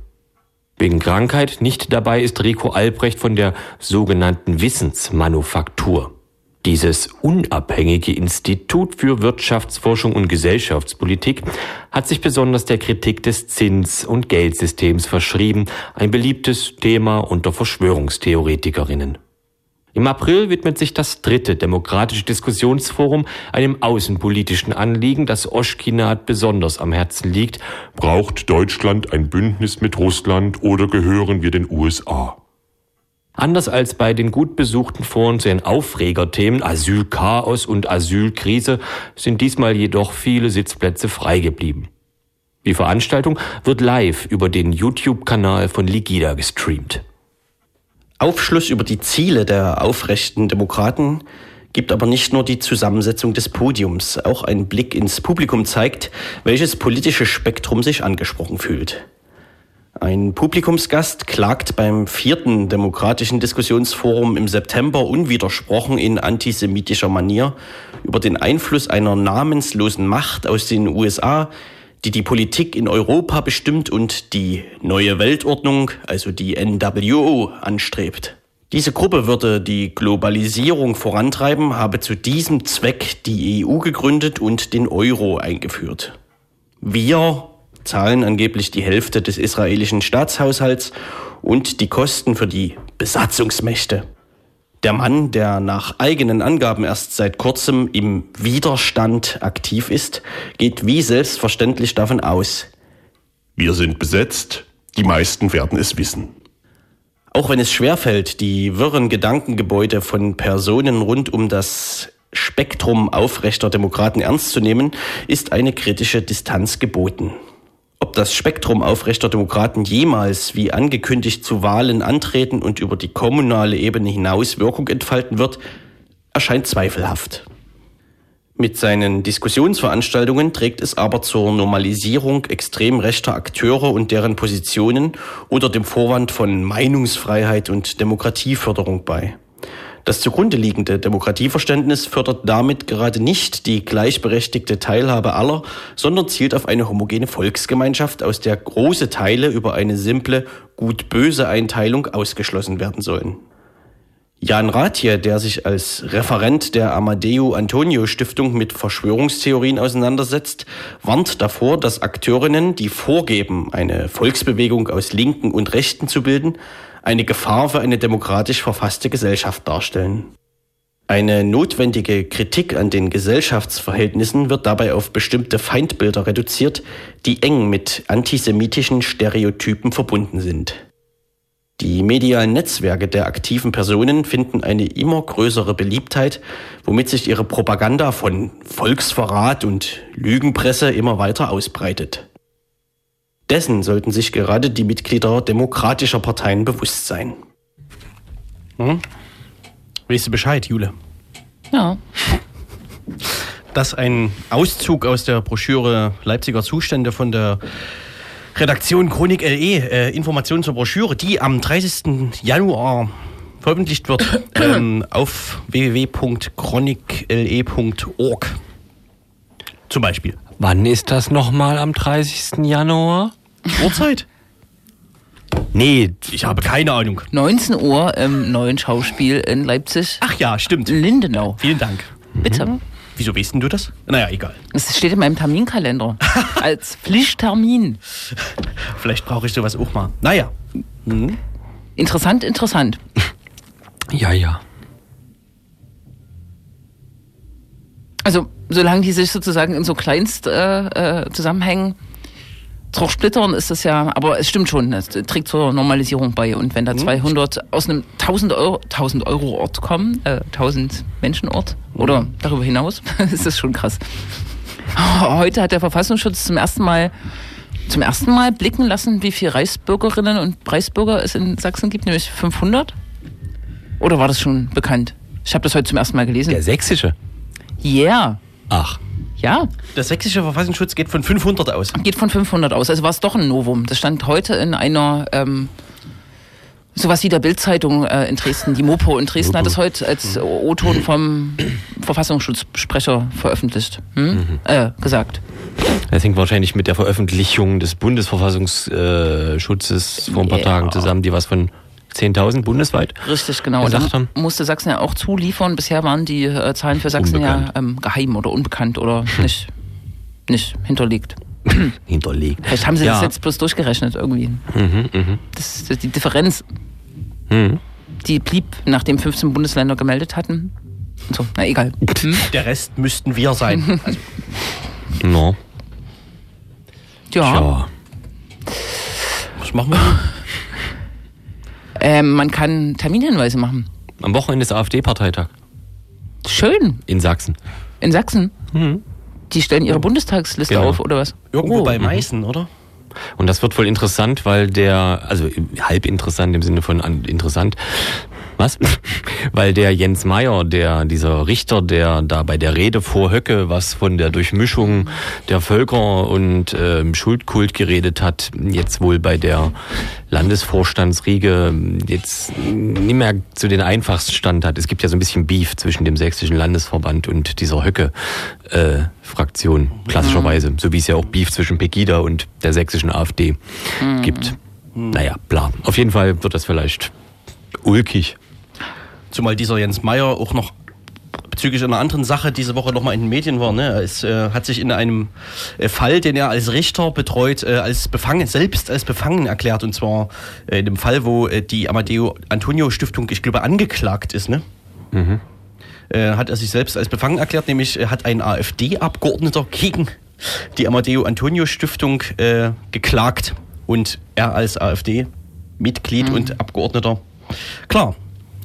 Wegen 0.76 0.98
Krankheit 0.98 1.58
nicht 1.60 1.92
dabei 1.92 2.20
ist 2.20 2.42
Rico 2.42 2.70
Albrecht 2.70 3.20
von 3.20 3.36
der 3.36 3.54
sogenannten 3.78 4.60
Wissensmanufaktur. 4.60 6.14
Dieses 6.66 7.08
unabhängige 7.20 8.12
Institut 8.12 8.94
für 8.96 9.20
Wirtschaftsforschung 9.20 10.14
und 10.14 10.28
Gesellschaftspolitik 10.28 11.42
hat 11.90 12.08
sich 12.08 12.22
besonders 12.22 12.64
der 12.64 12.78
Kritik 12.78 13.22
des 13.22 13.48
Zins- 13.48 14.04
und 14.04 14.30
Geldsystems 14.30 15.06
verschrieben, 15.06 15.66
ein 15.94 16.10
beliebtes 16.10 16.74
Thema 16.76 17.18
unter 17.18 17.52
Verschwörungstheoretikerinnen. 17.52 19.18
Im 19.96 20.08
April 20.08 20.50
widmet 20.50 20.76
sich 20.76 20.92
das 20.92 21.22
dritte 21.22 21.54
demokratische 21.54 22.24
Diskussionsforum 22.24 23.26
einem 23.52 23.80
außenpolitischen 23.80 24.72
Anliegen, 24.72 25.24
das 25.24 25.50
Oschkinat 25.50 26.26
besonders 26.26 26.78
am 26.78 26.92
Herzen 26.92 27.32
liegt. 27.32 27.60
Braucht 27.94 28.50
Deutschland 28.50 29.12
ein 29.12 29.30
Bündnis 29.30 29.80
mit 29.80 29.96
Russland 29.96 30.64
oder 30.64 30.88
gehören 30.88 31.42
wir 31.42 31.52
den 31.52 31.70
USA? 31.70 32.38
Anders 33.34 33.68
als 33.68 33.94
bei 33.94 34.14
den 34.14 34.32
gut 34.32 34.56
besuchten 34.56 35.04
Foren 35.04 35.38
zu 35.38 35.48
den 35.48 35.64
Aufregerthemen 35.64 36.64
Asylchaos 36.64 37.64
und 37.64 37.88
Asylkrise 37.88 38.80
sind 39.14 39.40
diesmal 39.40 39.76
jedoch 39.76 40.10
viele 40.10 40.50
Sitzplätze 40.50 41.08
frei 41.08 41.38
geblieben. 41.38 41.88
Die 42.66 42.74
Veranstaltung 42.74 43.38
wird 43.62 43.80
live 43.80 44.26
über 44.26 44.48
den 44.48 44.72
YouTube-Kanal 44.72 45.68
von 45.68 45.86
Ligida 45.86 46.34
gestreamt. 46.34 47.04
Aufschluss 48.18 48.70
über 48.70 48.84
die 48.84 49.00
Ziele 49.00 49.44
der 49.44 49.82
aufrechten 49.82 50.48
Demokraten 50.48 51.24
gibt 51.72 51.90
aber 51.90 52.06
nicht 52.06 52.32
nur 52.32 52.44
die 52.44 52.60
Zusammensetzung 52.60 53.34
des 53.34 53.48
Podiums, 53.48 54.18
auch 54.18 54.44
ein 54.44 54.68
Blick 54.68 54.94
ins 54.94 55.20
Publikum 55.20 55.64
zeigt, 55.64 56.12
welches 56.44 56.76
politische 56.76 57.26
Spektrum 57.26 57.82
sich 57.82 58.04
angesprochen 58.04 58.58
fühlt. 58.58 59.04
Ein 60.00 60.34
Publikumsgast 60.34 61.26
klagt 61.26 61.74
beim 61.76 62.06
vierten 62.06 62.68
demokratischen 62.68 63.40
Diskussionsforum 63.40 64.36
im 64.36 64.46
September 64.46 65.04
unwidersprochen 65.04 65.98
in 65.98 66.18
antisemitischer 66.18 67.08
Manier 67.08 67.54
über 68.04 68.20
den 68.20 68.36
Einfluss 68.36 68.88
einer 68.88 69.16
namenslosen 69.16 70.06
Macht 70.06 70.46
aus 70.46 70.66
den 70.66 70.88
USA, 70.88 71.50
die 72.04 72.10
die 72.10 72.22
Politik 72.22 72.76
in 72.76 72.88
Europa 72.88 73.40
bestimmt 73.40 73.90
und 73.90 74.32
die 74.34 74.64
neue 74.82 75.18
Weltordnung, 75.18 75.90
also 76.06 76.30
die 76.32 76.54
NWO, 76.54 77.50
anstrebt. 77.60 78.36
Diese 78.72 78.92
Gruppe 78.92 79.26
würde 79.26 79.60
die 79.60 79.94
Globalisierung 79.94 80.94
vorantreiben, 80.96 81.76
habe 81.76 82.00
zu 82.00 82.14
diesem 82.14 82.64
Zweck 82.64 83.22
die 83.24 83.64
EU 83.64 83.78
gegründet 83.78 84.40
und 84.40 84.74
den 84.74 84.88
Euro 84.88 85.38
eingeführt. 85.38 86.18
Wir 86.80 87.48
zahlen 87.84 88.24
angeblich 88.24 88.70
die 88.70 88.82
Hälfte 88.82 89.22
des 89.22 89.38
israelischen 89.38 90.02
Staatshaushalts 90.02 90.92
und 91.40 91.80
die 91.80 91.88
Kosten 91.88 92.34
für 92.34 92.46
die 92.46 92.74
Besatzungsmächte. 92.98 94.04
Der 94.84 94.92
Mann, 94.92 95.30
der 95.30 95.60
nach 95.60 95.98
eigenen 95.98 96.42
Angaben 96.42 96.84
erst 96.84 97.16
seit 97.16 97.38
kurzem 97.38 97.88
im 97.94 98.24
Widerstand 98.36 99.38
aktiv 99.40 99.90
ist, 99.90 100.20
geht 100.58 100.84
wie 100.84 101.00
selbstverständlich 101.00 101.94
davon 101.94 102.20
aus. 102.20 102.66
Wir 103.56 103.72
sind 103.72 103.98
besetzt, 103.98 104.64
die 104.98 105.04
meisten 105.04 105.54
werden 105.54 105.78
es 105.78 105.96
wissen. 105.96 106.28
Auch 107.32 107.48
wenn 107.48 107.60
es 107.60 107.72
schwerfällt, 107.72 108.42
die 108.42 108.76
wirren 108.76 109.08
Gedankengebäude 109.08 110.02
von 110.02 110.36
Personen 110.36 111.00
rund 111.00 111.32
um 111.32 111.48
das 111.48 112.10
Spektrum 112.34 113.08
aufrechter 113.08 113.70
Demokraten 113.70 114.20
ernst 114.20 114.50
zu 114.50 114.60
nehmen, 114.60 114.90
ist 115.28 115.52
eine 115.52 115.72
kritische 115.72 116.20
Distanz 116.20 116.78
geboten. 116.78 117.32
Ob 118.04 118.12
das 118.12 118.34
Spektrum 118.34 118.82
aufrechter 118.82 119.30
Demokraten 119.30 119.84
jemals 119.84 120.54
wie 120.54 120.74
angekündigt 120.74 121.42
zu 121.42 121.62
Wahlen 121.62 122.02
antreten 122.02 122.60
und 122.60 122.78
über 122.78 122.98
die 122.98 123.08
kommunale 123.08 123.78
Ebene 123.78 124.10
hinaus 124.10 124.58
Wirkung 124.58 124.88
entfalten 124.88 125.38
wird, 125.38 125.58
erscheint 126.34 126.66
zweifelhaft. 126.66 127.46
Mit 128.56 128.76
seinen 128.76 129.22
Diskussionsveranstaltungen 129.22 130.52
trägt 130.52 130.82
es 130.82 130.98
aber 130.98 131.22
zur 131.22 131.50
Normalisierung 131.50 132.44
extrem 132.44 133.00
rechter 133.00 133.34
Akteure 133.34 133.90
und 133.90 134.10
deren 134.10 134.36
Positionen 134.36 135.12
oder 135.48 135.70
dem 135.70 135.84
Vorwand 135.84 136.30
von 136.30 136.62
Meinungsfreiheit 136.62 137.70
und 137.70 138.00
Demokratieförderung 138.00 139.06
bei. 139.06 139.38
Das 140.04 140.20
zugrunde 140.20 140.58
liegende 140.58 140.98
Demokratieverständnis 140.98 142.04
fördert 142.04 142.46
damit 142.46 142.86
gerade 142.86 143.22
nicht 143.22 143.64
die 143.64 143.84
gleichberechtigte 143.84 144.78
Teilhabe 144.78 145.32
aller, 145.32 145.62
sondern 145.96 146.28
zielt 146.28 146.54
auf 146.54 146.68
eine 146.68 146.88
homogene 146.90 147.26
Volksgemeinschaft, 147.26 148.22
aus 148.22 148.40
der 148.40 148.56
große 148.56 149.08
Teile 149.08 149.48
über 149.48 149.72
eine 149.72 149.96
simple 149.96 150.44
gut-böse 150.76 151.48
Einteilung 151.48 152.06
ausgeschlossen 152.08 152.80
werden 152.80 153.00
sollen. 153.00 153.36
Jan 154.40 154.68
Rathje, 154.68 155.18
der 155.18 155.38
sich 155.38 155.64
als 155.64 156.04
Referent 156.12 156.74
der 156.74 156.94
Amadeo 156.94 157.54
Antonio 157.54 158.06
Stiftung 158.06 158.52
mit 158.52 158.74
Verschwörungstheorien 158.74 159.78
auseinandersetzt, 159.78 160.66
warnt 161.02 161.40
davor, 161.40 161.80
dass 161.80 162.02
Akteurinnen, 162.02 162.74
die 162.74 162.90
vorgeben, 162.90 163.72
eine 163.72 164.10
Volksbewegung 164.10 164.88
aus 164.88 165.14
Linken 165.14 165.50
und 165.50 165.72
Rechten 165.72 166.08
zu 166.08 166.22
bilden, 166.22 166.58
eine 167.04 167.24
Gefahr 167.24 167.68
für 167.68 167.80
eine 167.80 167.98
demokratisch 167.98 168.62
verfasste 168.62 169.10
Gesellschaft 169.10 169.68
darstellen. 169.68 170.24
Eine 171.06 171.44
notwendige 171.44 172.24
Kritik 172.24 172.74
an 172.74 172.88
den 172.88 173.10
Gesellschaftsverhältnissen 173.10 174.48
wird 174.48 174.64
dabei 174.64 174.94
auf 174.94 175.10
bestimmte 175.10 175.58
Feindbilder 175.58 176.26
reduziert, 176.26 176.82
die 177.26 177.42
eng 177.42 177.68
mit 177.68 178.04
antisemitischen 178.08 179.02
Stereotypen 179.02 179.92
verbunden 179.92 180.40
sind. 180.40 180.74
Die 181.82 182.02
medialen 182.02 182.54
Netzwerke 182.54 183.06
der 183.06 183.26
aktiven 183.26 183.70
Personen 183.70 184.24
finden 184.24 184.64
eine 184.64 184.86
immer 184.86 185.20
größere 185.20 185.74
Beliebtheit, 185.74 186.40
womit 186.84 187.10
sich 187.10 187.28
ihre 187.28 187.44
Propaganda 187.44 188.10
von 188.12 188.52
Volksverrat 188.64 189.64
und 189.64 190.00
Lügenpresse 190.14 190.90
immer 190.90 191.18
weiter 191.18 191.50
ausbreitet. 191.50 192.30
Dessen 193.50 193.82
sollten 193.82 194.10
sich 194.10 194.32
gerade 194.32 194.70
die 194.70 194.84
Mitglieder 194.84 195.42
demokratischer 195.42 196.20
Parteien 196.20 196.64
bewusst 196.64 197.06
sein. 197.06 197.34
Hm? 198.78 199.00
Weißt 200.08 200.26
du 200.26 200.30
Bescheid, 200.30 200.66
Jule? 200.66 200.94
Ja. 201.72 201.96
Das 203.74 203.94
ein 203.94 204.32
Auszug 204.50 205.04
aus 205.04 205.24
der 205.24 205.40
Broschüre 205.40 206.14
Leipziger 206.24 206.62
Zustände 206.62 207.12
von 207.12 207.32
der 207.32 207.58
Redaktion 208.56 209.10
Chronik 209.10 209.42
LE, 209.42 209.90
äh, 209.90 210.14
Informationen 210.14 210.62
zur 210.62 210.74
Broschüre, 210.74 211.16
die 211.16 211.40
am 211.40 211.60
30. 211.60 212.42
Januar 212.42 213.10
veröffentlicht 213.60 214.08
wird 214.08 214.44
ähm, 214.54 215.04
auf 215.10 215.60
www.chronicle.org. 215.68 218.46
Zum 219.88 220.02
Beispiel. 220.02 220.36
Wann 220.58 220.86
ist 220.86 221.10
das 221.10 221.30
nochmal 221.30 221.78
am 221.78 221.92
30. 221.92 222.64
Januar? 222.64 223.32
Uhrzeit? 223.82 224.26
Nee, 225.72 226.12
Ich 226.30 226.44
habe 226.44 226.62
keine 226.62 226.92
Ahnung. 226.92 227.20
19 227.32 227.74
Uhr 227.80 228.16
im 228.16 228.52
neuen 228.52 228.78
Schauspiel 228.78 229.38
in 229.40 229.64
Leipzig. 229.64 230.18
Ach 230.20 230.34
ja, 230.38 230.58
stimmt. 230.58 230.88
Lindenau. 230.88 231.56
Vielen 231.58 231.78
Dank. 231.78 232.04
Bitte. 232.34 232.80
Wieso 233.16 233.34
weißt 233.36 233.54
denn 233.54 233.60
du 233.60 233.68
das? 233.68 233.92
Naja, 234.06 234.28
egal. 234.30 234.54
Es 234.72 234.96
steht 234.96 235.12
in 235.12 235.18
meinem 235.18 235.36
Terminkalender. 235.36 236.16
als 236.60 236.96
Pflichttermin. 236.96 237.98
Vielleicht 238.98 239.24
brauche 239.24 239.46
ich 239.46 239.52
sowas 239.52 239.76
auch 239.76 239.92
mal. 239.94 240.10
Naja. 240.20 240.50
Hm. 241.06 241.38
Interessant, 241.96 242.42
interessant. 242.42 242.98
ja, 244.12 244.32
ja. 244.32 244.60
Also, 248.24 248.48
solange 248.68 249.02
die 249.02 249.12
sich 249.12 249.30
sozusagen 249.30 249.74
in 249.74 249.84
so 249.84 249.94
Kleinst 249.94 250.46
äh, 250.46 251.22
äh, 251.22 251.30
zusammenhängen, 251.30 251.94
zersplittern 252.92 253.54
ist 253.54 253.70
das 253.70 253.82
ja, 253.82 254.12
aber 254.14 254.38
es 254.38 254.48
stimmt 254.48 254.68
schon, 254.68 254.92
es 254.92 255.08
trägt 255.08 255.48
zur 255.48 255.72
Normalisierung 255.72 256.32
bei. 256.32 256.56
Und 256.56 256.74
wenn 256.74 256.84
da 256.84 256.96
200 256.96 257.72
aus 257.72 257.88
einem 257.88 258.04
1000 258.20 258.52
Euro, 258.52 258.80
1000 258.84 259.26
Euro 259.26 259.58
Ort 259.58 259.80
kommen, 259.80 260.20
äh, 260.24 260.40
1000 260.52 261.04
Menschen 261.20 261.48
Ort 261.48 261.76
oder 261.94 262.26
darüber 262.40 262.64
hinaus, 262.64 263.02
ist 263.32 263.46
das 263.46 263.58
schon 263.58 263.72
krass. 263.72 263.98
Heute 265.20 265.62
hat 265.62 265.72
der 265.72 265.80
Verfassungsschutz 265.80 266.44
zum 266.44 266.56
ersten 266.56 266.84
Mal 266.84 267.10
zum 267.88 268.00
ersten 268.00 268.30
Mal 268.30 268.50
blicken 268.50 268.86
lassen, 268.86 269.22
wie 269.22 269.30
viele 269.30 269.54
Reichsbürgerinnen 269.54 270.38
und 270.38 270.56
Reichsbürger 270.66 271.22
es 271.22 271.34
in 271.34 271.58
Sachsen 271.58 271.90
gibt, 271.90 272.06
nämlich 272.06 272.30
500. 272.30 272.94
Oder 274.00 274.18
war 274.18 274.28
das 274.28 274.40
schon 274.40 274.70
bekannt? 274.70 275.14
Ich 275.44 275.54
habe 275.54 275.62
das 275.64 275.74
heute 275.74 275.88
zum 275.90 275.98
ersten 275.98 276.16
Mal 276.16 276.24
gelesen. 276.24 276.50
Der 276.50 276.62
sächsische. 276.62 277.14
Yeah. 277.84 278.38
Ach. 278.68 278.98
Ja, 279.36 279.66
Der 279.96 280.04
sächsische 280.04 280.42
Verfassungsschutz 280.42 280.94
geht 280.94 281.08
von 281.10 281.22
500 281.22 281.70
aus. 281.72 281.92
geht 282.02 282.14
von 282.16 282.30
500 282.30 282.72
aus. 282.72 282.88
Also 282.88 283.02
war 283.02 283.10
es 283.10 283.20
doch 283.20 283.34
ein 283.34 283.46
Novum. 283.48 283.84
Das 283.86 283.98
stand 283.98 284.26
heute 284.26 284.54
in 284.54 284.72
einer, 284.74 285.26
ähm, 285.32 285.68
sowas 286.94 287.22
wie 287.24 287.28
der 287.28 287.40
Bildzeitung 287.40 288.04
äh, 288.06 288.24
in 288.26 288.36
Dresden. 288.36 288.72
Die 288.74 288.82
Mopo 288.82 289.18
in 289.18 289.26
Dresden 289.26 289.54
hat 289.56 289.66
es 289.66 289.76
heute 289.76 290.06
als 290.06 290.38
O-Ton 290.38 291.02
vom 291.02 291.56
Verfassungsschutzsprecher 292.00 293.26
veröffentlicht. 293.36 293.98
Hm? 294.14 294.60
Äh, 294.64 294.90
gesagt. 295.00 295.40
Das 296.10 296.22
hängt 296.24 296.36
wahrscheinlich 296.36 296.74
mit 296.74 296.86
der 296.86 296.94
Veröffentlichung 296.94 297.80
des 297.80 297.94
Bundesverfassungsschutzes 297.96 300.30
vor 300.32 300.42
ein 300.44 300.48
paar 300.48 300.58
Ja. 300.60 300.64
Tagen 300.64 300.90
zusammen, 300.92 301.20
die 301.22 301.32
was 301.32 301.44
von 301.46 301.70
10.000 302.14 302.62
bundesweit. 302.62 303.14
Richtig, 303.26 303.62
genau. 303.62 303.84
Gesagt 303.84 304.04
Da 304.06 304.12
haben. 304.12 304.28
musste 304.34 304.64
Sachsen 304.64 304.90
ja 304.90 305.00
auch 305.00 305.14
zuliefern. 305.14 305.74
Bisher 305.76 306.02
waren 306.04 306.24
die 306.24 306.44
äh, 306.44 306.74
Zahlen 306.74 307.00
für 307.00 307.10
Sachsen 307.10 307.36
Unbekannt. 307.36 307.68
ja 307.74 307.78
ähm, 307.78 308.00
geheim 308.00 308.36
oder 308.36 308.50
unbekannt 308.50 308.98
oder 308.98 309.24
nicht, 309.40 309.66
nicht 310.48 310.74
hinterlegt. 310.84 311.34
hinterlegt. 312.06 312.60
Vielleicht 312.64 312.86
haben 312.86 312.96
sie 312.96 313.06
ja. 313.06 313.14
das 313.14 313.22
jetzt 313.22 313.40
bloß 313.40 313.58
durchgerechnet 313.58 314.14
irgendwie. 314.14 314.48
Mhm, 314.48 315.08
mhm. 315.12 315.38
Das 315.54 315.80
ist 315.90 316.02
die 316.02 316.08
Differenz. 316.08 316.62
Mhm. 317.50 317.80
Die 318.26 318.38
blieb, 318.38 318.64
nachdem 318.86 319.18
15 319.18 319.52
Bundesländer 319.52 319.96
gemeldet 319.96 320.36
hatten. 320.36 320.72
Und 321.28 321.36
So, 321.36 321.46
na 321.56 321.66
egal. 321.66 321.92
Hm? 322.20 322.36
Der 322.52 322.66
Rest 322.66 322.96
müssten 322.98 323.34
wir 323.36 323.54
sein. 323.54 324.00
Also, 324.04 324.18
No. 325.22 325.56
Ja. 327.32 327.52
Tja. 327.52 327.88
was 329.58 329.72
machen 329.74 329.90
wir? 329.92 330.18
Ähm, 332.06 332.32
man 332.32 332.50
kann 332.50 332.96
Terminhinweise 332.98 333.56
machen. 333.56 333.86
Am 334.20 334.34
Wochenende 334.34 334.62
ist 334.62 334.72
AfD-Parteitag 334.72 335.46
Schön. 336.46 336.98
in 337.06 337.18
Sachsen. 337.20 337.56
In 338.00 338.12
Sachsen. 338.12 338.50
Die 339.52 339.62
stellen 339.62 339.86
ihre 339.86 340.00
Bundestagsliste 340.00 340.74
Genau. 340.74 340.88
auf, 340.90 341.00
oder 341.00 341.16
was? 341.16 341.34
Irgendwo 341.52 341.78
Oh. 341.80 341.84
bei 341.84 341.98
Meißen, 341.98 342.44
oder? 342.44 342.68
Und 343.38 343.46
das 343.46 343.62
wird 343.62 343.78
wohl 343.78 343.86
interessant, 343.86 344.44
weil 344.44 344.66
der, 344.68 345.22
also 345.28 345.48
halb 345.80 346.04
interessant 346.04 346.54
im 346.54 346.60
Sinne 346.62 346.82
von 346.82 347.00
an, 347.00 347.24
interessant. 347.24 347.76
Was? 348.56 348.78
Weil 349.52 349.74
der 349.74 349.94
Jens 349.94 350.24
Meyer, 350.24 350.64
der, 350.64 351.04
dieser 351.04 351.46
Richter, 351.46 351.82
der 351.82 352.22
da 352.22 352.42
bei 352.42 352.56
der 352.56 352.76
Rede 352.76 353.02
vor 353.02 353.30
Höcke 353.30 353.68
was 353.68 353.94
von 353.94 354.18
der 354.18 354.30
Durchmischung 354.30 355.08
der 355.48 355.60
Völker 355.60 356.28
und 356.28 356.74
ähm, 356.78 357.14
Schuldkult 357.14 357.74
geredet 357.74 358.22
hat, 358.22 358.50
jetzt 358.58 359.00
wohl 359.00 359.18
bei 359.18 359.36
der 359.36 359.72
Landesvorstandsriege 360.30 361.74
jetzt 362.06 362.56
nicht 362.58 363.14
mehr 363.14 363.34
zu 363.54 363.68
den 363.68 363.80
einfachsten 363.80 364.32
Stand 364.32 364.64
hat. 364.64 364.78
Es 364.78 364.88
gibt 364.88 365.02
ja 365.02 365.08
so 365.08 365.16
ein 365.16 365.18
bisschen 365.18 365.46
Beef 365.46 365.76
zwischen 365.76 366.04
dem 366.04 366.16
sächsischen 366.16 366.56
Landesverband 366.56 367.28
und 367.28 367.60
dieser 367.60 367.84
Höcke-Fraktion, 367.84 369.90
klassischerweise. 370.08 370.72
So 370.78 370.92
wie 370.92 370.98
es 370.98 371.06
ja 371.06 371.16
auch 371.16 371.24
Beef 371.24 371.50
zwischen 371.50 371.78
Pegida 371.78 372.18
und 372.18 372.46
der 372.62 372.72
sächsischen 372.72 373.10
AfD 373.10 373.56
gibt. 374.22 374.54
Naja, 374.94 375.36
bla. 375.48 375.72
Auf 375.82 375.98
jeden 375.98 376.10
Fall 376.10 376.42
wird 376.42 376.54
das 376.54 376.64
vielleicht 376.64 377.12
ulkig. 377.82 378.36
Zumal 379.34 379.56
dieser 379.56 379.78
Jens 379.78 380.04
Meyer 380.04 380.26
auch 380.26 380.54
noch 380.54 380.72
bezüglich 381.50 381.82
einer 381.82 381.98
anderen 381.98 382.22
Sache 382.22 382.52
diese 382.52 382.76
Woche 382.76 382.92
nochmal 382.92 383.14
in 383.14 383.22
den 383.22 383.28
Medien 383.28 383.58
war. 383.58 383.72
Ne? 383.72 383.82
Er 383.82 384.00
ist, 384.00 384.22
äh, 384.22 384.50
hat 384.50 384.64
sich 384.64 384.78
in 384.78 384.92
einem 384.92 385.26
äh, 385.76 385.88
Fall, 385.88 386.20
den 386.20 386.36
er 386.36 386.50
als 386.50 386.70
Richter 386.70 387.10
betreut, 387.10 387.64
äh, 387.64 387.78
als 387.78 388.06
befangen, 388.06 388.46
selbst 388.46 388.92
als 388.92 389.04
befangen 389.04 389.46
erklärt. 389.46 389.82
Und 389.82 389.92
zwar 389.92 390.28
äh, 390.66 390.78
in 390.78 390.84
dem 390.84 390.96
Fall, 390.96 391.24
wo 391.24 391.48
äh, 391.48 391.62
die 391.62 391.88
Amadeo 391.88 392.36
Antonio 392.48 392.90
Stiftung, 392.90 393.26
ich 393.28 393.42
glaube, 393.42 393.62
angeklagt 393.62 394.34
ist. 394.34 394.48
Ne? 394.48 394.62
Äh, 396.10 396.36
hat 396.36 396.48
er 396.48 396.54
sich 396.54 396.70
selbst 396.70 396.96
als 396.96 397.08
befangen 397.08 397.38
erklärt, 397.38 397.66
nämlich 397.66 397.98
hat 398.08 398.26
ein 398.26 398.40
AfD-Abgeordneter 398.40 399.66
gegen 399.68 400.06
die 400.78 400.86
Amadeo 400.86 401.24
Antonio 401.24 401.66
Stiftung 401.66 402.22
geklagt 402.90 403.54
und 403.86 404.18
er 404.34 404.54
als 404.54 404.76
AfD-Mitglied 404.76 406.30
und 406.30 406.60
Abgeordneter, 406.60 407.20
klar, 407.88 408.16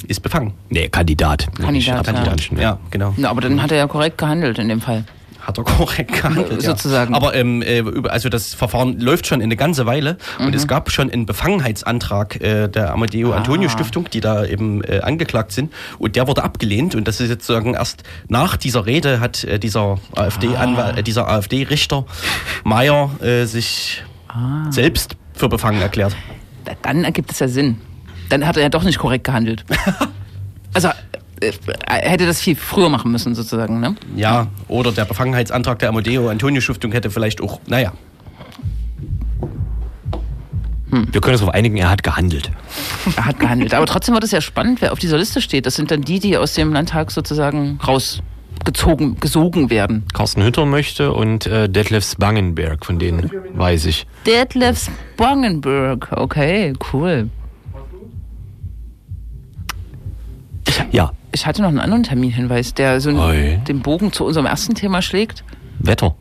ist 0.07 0.21
befangen. 0.21 0.53
Nee, 0.69 0.89
Kandidat. 0.89 1.47
Kandidat, 1.55 2.07
ja. 2.07 2.13
Kandidat, 2.13 2.49
ja. 2.51 2.59
Ja, 2.61 2.79
genau. 2.91 3.13
Na, 3.17 3.29
aber 3.29 3.41
dann 3.41 3.61
hat 3.61 3.71
er 3.71 3.77
ja 3.77 3.87
korrekt 3.87 4.17
gehandelt 4.17 4.57
in 4.59 4.69
dem 4.69 4.81
Fall. 4.81 5.03
Hat 5.39 5.57
er 5.57 5.63
korrekt 5.63 6.11
gehandelt. 6.13 6.61
Sozusagen. 6.61 7.11
Ja. 7.13 7.17
Aber 7.17 7.33
ähm, 7.33 7.61
äh, 7.61 7.81
also 8.09 8.29
das 8.29 8.53
Verfahren 8.53 8.99
läuft 8.99 9.25
schon 9.25 9.41
eine 9.41 9.55
ganze 9.55 9.85
Weile 9.85 10.17
Mhm. 10.37 10.47
und 10.47 10.55
es 10.55 10.67
gab 10.67 10.91
schon 10.91 11.09
einen 11.09 11.25
Befangenheitsantrag 11.25 12.39
äh, 12.41 12.67
der 12.67 12.91
Amadeo 12.93 13.31
Antonio 13.33 13.67
Ah. 13.67 13.71
Stiftung, 13.71 14.09
die 14.11 14.19
da 14.19 14.45
eben 14.45 14.83
äh, 14.83 14.99
angeklagt 14.99 15.51
sind 15.53 15.71
und 15.97 16.15
der 16.15 16.27
wurde 16.27 16.43
abgelehnt 16.43 16.93
und 16.93 17.07
das 17.07 17.19
ist 17.21 17.29
jetzt 17.29 17.45
sozusagen 17.47 17.73
erst 17.73 18.03
nach 18.27 18.57
dieser 18.57 18.85
Rede 18.85 19.19
hat 19.21 19.43
äh, 19.43 19.59
dieser 19.59 19.97
AfD 20.15 20.49
Ah. 20.55 20.93
äh, 20.97 21.03
dieser 21.03 21.27
AfD 21.27 21.63
Richter 21.63 22.05
Meyer 22.63 23.09
äh, 23.21 23.45
sich 23.45 24.03
Ah. 24.27 24.69
selbst 24.71 25.15
für 25.33 25.49
befangen 25.49 25.81
erklärt. 25.81 26.15
Da- 26.65 26.73
Dann 26.83 27.03
ergibt 27.05 27.31
es 27.31 27.39
ja 27.39 27.47
Sinn. 27.47 27.77
Dann 28.29 28.45
hat 28.45 28.57
er 28.57 28.63
ja 28.63 28.69
doch 28.69 28.83
nicht 28.83 28.99
korrekt 28.99 29.23
gehandelt. 29.25 29.65
also 30.73 30.89
äh, 31.41 31.51
er 31.85 32.09
hätte 32.09 32.25
das 32.25 32.41
viel 32.41 32.55
früher 32.55 32.89
machen 32.89 33.11
müssen, 33.11 33.35
sozusagen, 33.35 33.79
ne? 33.79 33.95
Ja, 34.15 34.47
oder 34.67 34.91
der 34.91 35.05
Befangenheitsantrag 35.05 35.79
der 35.79 35.89
Amadeo 35.89 36.29
Antonio 36.29 36.61
Stiftung 36.61 36.91
hätte 36.91 37.09
vielleicht 37.09 37.41
auch, 37.41 37.59
naja, 37.67 37.93
Wir 40.91 41.21
können 41.21 41.33
uns 41.33 41.41
darauf 41.41 41.53
einigen, 41.53 41.77
er 41.77 41.89
hat 41.89 42.01
gehandelt. 42.01 42.51
Er 43.15 43.25
hat 43.25 43.39
gehandelt. 43.39 43.73
Aber 43.73 43.85
trotzdem 43.85 44.15
wird 44.15 44.23
es 44.23 44.31
ja 44.31 44.41
spannend, 44.41 44.81
wer 44.81 44.91
auf 44.91 44.99
dieser 44.99 45.17
Liste 45.17 45.39
steht. 45.39 45.65
Das 45.65 45.75
sind 45.75 45.91
dann 45.91 46.01
die, 46.01 46.19
die 46.19 46.35
aus 46.35 46.53
dem 46.53 46.73
Landtag 46.73 47.11
sozusagen 47.11 47.79
rausgezogen, 47.85 49.19
gesogen 49.19 49.69
werden. 49.69 50.03
Carsten 50.13 50.43
Hütter 50.43 50.65
möchte 50.65 51.13
und 51.13 51.45
äh, 51.45 51.69
Detlef 51.69 52.05
Spangenberg, 52.09 52.85
von 52.85 52.97
denen 52.97 53.29
weiß 53.53 53.85
ich. 53.85 54.07
Detlef 54.25 54.89
Spangenberg. 55.13 56.07
Okay, 56.11 56.73
cool. 56.91 57.29
Ja, 60.91 61.11
Ich 61.31 61.45
hatte 61.45 61.61
noch 61.61 61.69
einen 61.69 61.79
anderen 61.79 62.03
Terminhinweis, 62.03 62.73
der 62.73 62.99
so 63.01 63.11
Oi. 63.11 63.59
den 63.67 63.81
Bogen 63.81 64.11
zu 64.11 64.25
unserem 64.25 64.45
ersten 64.47 64.75
Thema 64.75 65.01
schlägt. 65.01 65.43
Wetter. 65.79 66.15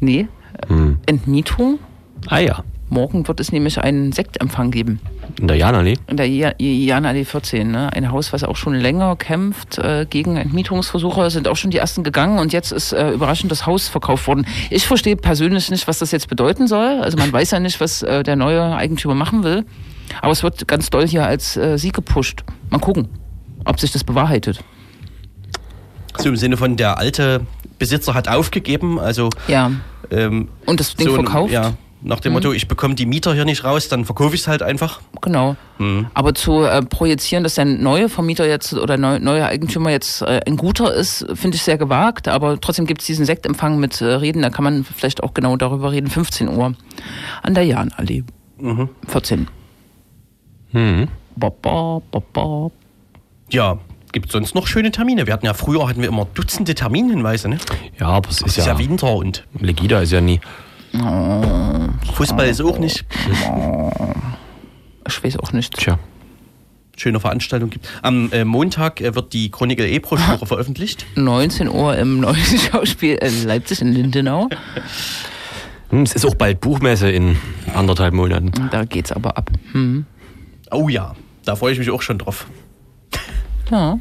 Nee, 0.00 0.28
Hm. 0.68 0.98
Entmietung. 1.06 1.78
Ah 2.26 2.38
ja, 2.38 2.64
Morgen 2.90 3.28
wird 3.28 3.38
es 3.38 3.52
nämlich 3.52 3.78
einen 3.80 4.12
Sektempfang 4.12 4.70
geben. 4.70 4.98
in 5.38 5.46
der 5.46 5.56
Janallee. 5.58 5.94
In 6.08 6.16
der 6.16 6.26
Ja- 6.28 6.52
Janallee 6.58 7.24
14, 7.26 7.70
ne? 7.70 7.92
Ein 7.92 8.10
Haus, 8.10 8.32
was 8.32 8.42
auch 8.44 8.56
schon 8.56 8.74
länger 8.74 9.14
kämpft 9.16 9.76
äh, 9.78 10.06
gegen 10.08 10.36
Entmietungsversuche, 10.36 11.28
sind 11.30 11.46
auch 11.48 11.56
schon 11.56 11.70
die 11.70 11.76
ersten 11.76 12.02
gegangen 12.02 12.38
und 12.38 12.52
jetzt 12.54 12.72
ist 12.72 12.92
äh, 12.94 13.10
überraschend 13.10 13.52
das 13.52 13.66
Haus 13.66 13.88
verkauft 13.88 14.26
worden. 14.26 14.46
Ich 14.70 14.86
verstehe 14.86 15.16
persönlich 15.16 15.70
nicht, 15.70 15.86
was 15.86 15.98
das 15.98 16.10
jetzt 16.12 16.28
bedeuten 16.28 16.66
soll. 16.66 17.00
Also 17.02 17.18
man 17.18 17.30
weiß 17.32 17.50
ja 17.50 17.60
nicht, 17.60 17.78
was 17.80 18.02
äh, 18.02 18.22
der 18.22 18.36
neue 18.36 18.74
Eigentümer 18.74 19.14
machen 19.14 19.44
will. 19.44 19.64
Aber 20.22 20.32
es 20.32 20.42
wird 20.42 20.66
ganz 20.66 20.88
doll 20.88 21.06
hier 21.06 21.26
als 21.26 21.56
äh, 21.58 21.76
Sieg 21.76 21.92
gepusht. 21.92 22.42
Mal 22.70 22.78
gucken, 22.78 23.08
ob 23.68 23.78
sich 23.80 23.92
das 23.92 24.04
bewahrheitet. 24.04 24.60
so 26.18 26.28
im 26.28 26.36
Sinne 26.36 26.56
von 26.56 26.76
der 26.76 26.98
alte 26.98 27.42
Besitzer 27.78 28.14
hat 28.14 28.26
aufgegeben, 28.28 28.98
also 28.98 29.30
Ja. 29.46 29.70
ähm, 30.10 30.48
Und 30.66 30.80
das 30.80 30.96
Ding 30.96 31.06
so, 31.08 31.14
verkauft? 31.14 31.52
Ja, 31.52 31.74
nach 32.02 32.18
dem 32.20 32.32
Motto, 32.32 32.52
ich 32.52 32.66
bekomme 32.66 32.94
die 32.96 33.06
Mieter 33.06 33.34
hier 33.34 33.44
nicht 33.44 33.62
raus, 33.64 33.88
dann 33.88 34.04
verkaufe 34.04 34.34
ich 34.34 34.40
es 34.42 34.48
halt 34.48 34.62
einfach. 34.62 35.00
Genau. 35.20 35.54
Mhm. 35.78 36.06
Aber 36.14 36.34
zu 36.34 36.62
äh, 36.64 36.82
projizieren, 36.82 37.44
dass 37.44 37.54
der 37.54 37.64
neue 37.66 38.08
Vermieter 38.08 38.46
jetzt 38.48 38.72
oder 38.74 38.96
neu, 38.96 39.18
neue 39.20 39.44
Eigentümer 39.46 39.90
jetzt 39.90 40.22
äh, 40.22 40.40
ein 40.46 40.56
guter 40.56 40.92
ist, 40.92 41.24
finde 41.34 41.56
ich 41.56 41.62
sehr 41.62 41.78
gewagt. 41.78 42.26
Aber 42.28 42.60
trotzdem 42.60 42.86
gibt 42.86 43.00
es 43.00 43.06
diesen 43.06 43.24
Sektempfang 43.24 43.78
mit 43.78 44.00
äh, 44.00 44.06
Reden, 44.06 44.42
da 44.42 44.50
kann 44.50 44.64
man 44.64 44.84
vielleicht 44.84 45.22
auch 45.22 45.34
genau 45.34 45.56
darüber 45.56 45.92
reden. 45.92 46.08
15 46.08 46.48
Uhr 46.48 46.74
an 47.42 47.54
der 47.54 47.64
Jahnallee. 47.64 48.24
14. 49.06 49.46
Mhm. 50.72 51.08
Ba, 51.36 51.50
ba, 51.62 52.00
ba, 52.10 52.22
ba. 52.32 52.70
Ja, 53.50 53.78
gibt 54.12 54.30
sonst 54.30 54.54
noch 54.54 54.66
schöne 54.66 54.90
Termine? 54.90 55.26
Wir 55.26 55.32
hatten 55.32 55.46
ja 55.46 55.54
früher 55.54 55.88
hatten 55.88 56.00
wir 56.02 56.08
immer 56.08 56.26
Dutzende 56.34 56.74
Terminhinweise, 56.74 57.48
ne? 57.48 57.58
Ja, 57.98 58.08
aber 58.08 58.28
es 58.30 58.36
Es 58.36 58.42
ist 58.48 58.58
ist 58.58 58.66
ja, 58.66 58.72
ja, 58.74 58.78
Winter 58.78 59.14
und 59.14 59.44
Legida 59.58 60.00
ist 60.00 60.12
ja 60.12 60.20
nie. 60.20 60.40
Fußball 62.14 62.48
ist 62.48 62.60
auch 62.62 62.78
nicht. 62.78 63.04
Ich 65.06 65.24
weiß 65.24 65.38
auch 65.38 65.52
nicht. 65.52 65.76
Tja. 65.76 65.98
Schöne 66.96 67.20
Veranstaltung 67.20 67.70
gibt. 67.70 67.88
Am 68.02 68.32
äh, 68.32 68.44
Montag 68.44 69.00
äh, 69.00 69.14
wird 69.14 69.32
die 69.32 69.50
Chronicle 69.50 69.86
E-Broschüre 69.88 70.46
veröffentlicht. 70.46 71.06
19 71.14 71.68
Uhr 71.68 71.96
im 71.96 72.20
neuen 72.20 72.36
Schauspiel 72.72 73.14
in 73.16 73.44
Leipzig 73.46 73.80
in 73.82 73.92
Lindenau. 73.92 74.48
Hm, 75.90 76.02
Es 76.02 76.14
ist 76.14 76.24
auch 76.26 76.34
bald 76.34 76.60
Buchmesse 76.60 77.08
in 77.10 77.36
anderthalb 77.74 78.14
Monaten. 78.14 78.50
Da 78.72 78.84
geht's 78.84 79.12
aber 79.12 79.36
ab. 79.38 79.50
Hm. 79.72 80.06
Oh 80.72 80.88
ja, 80.88 81.14
da 81.44 81.54
freue 81.54 81.72
ich 81.72 81.78
mich 81.78 81.90
auch 81.90 82.02
schon 82.02 82.18
drauf. 82.18 82.46
Ja. 83.70 83.98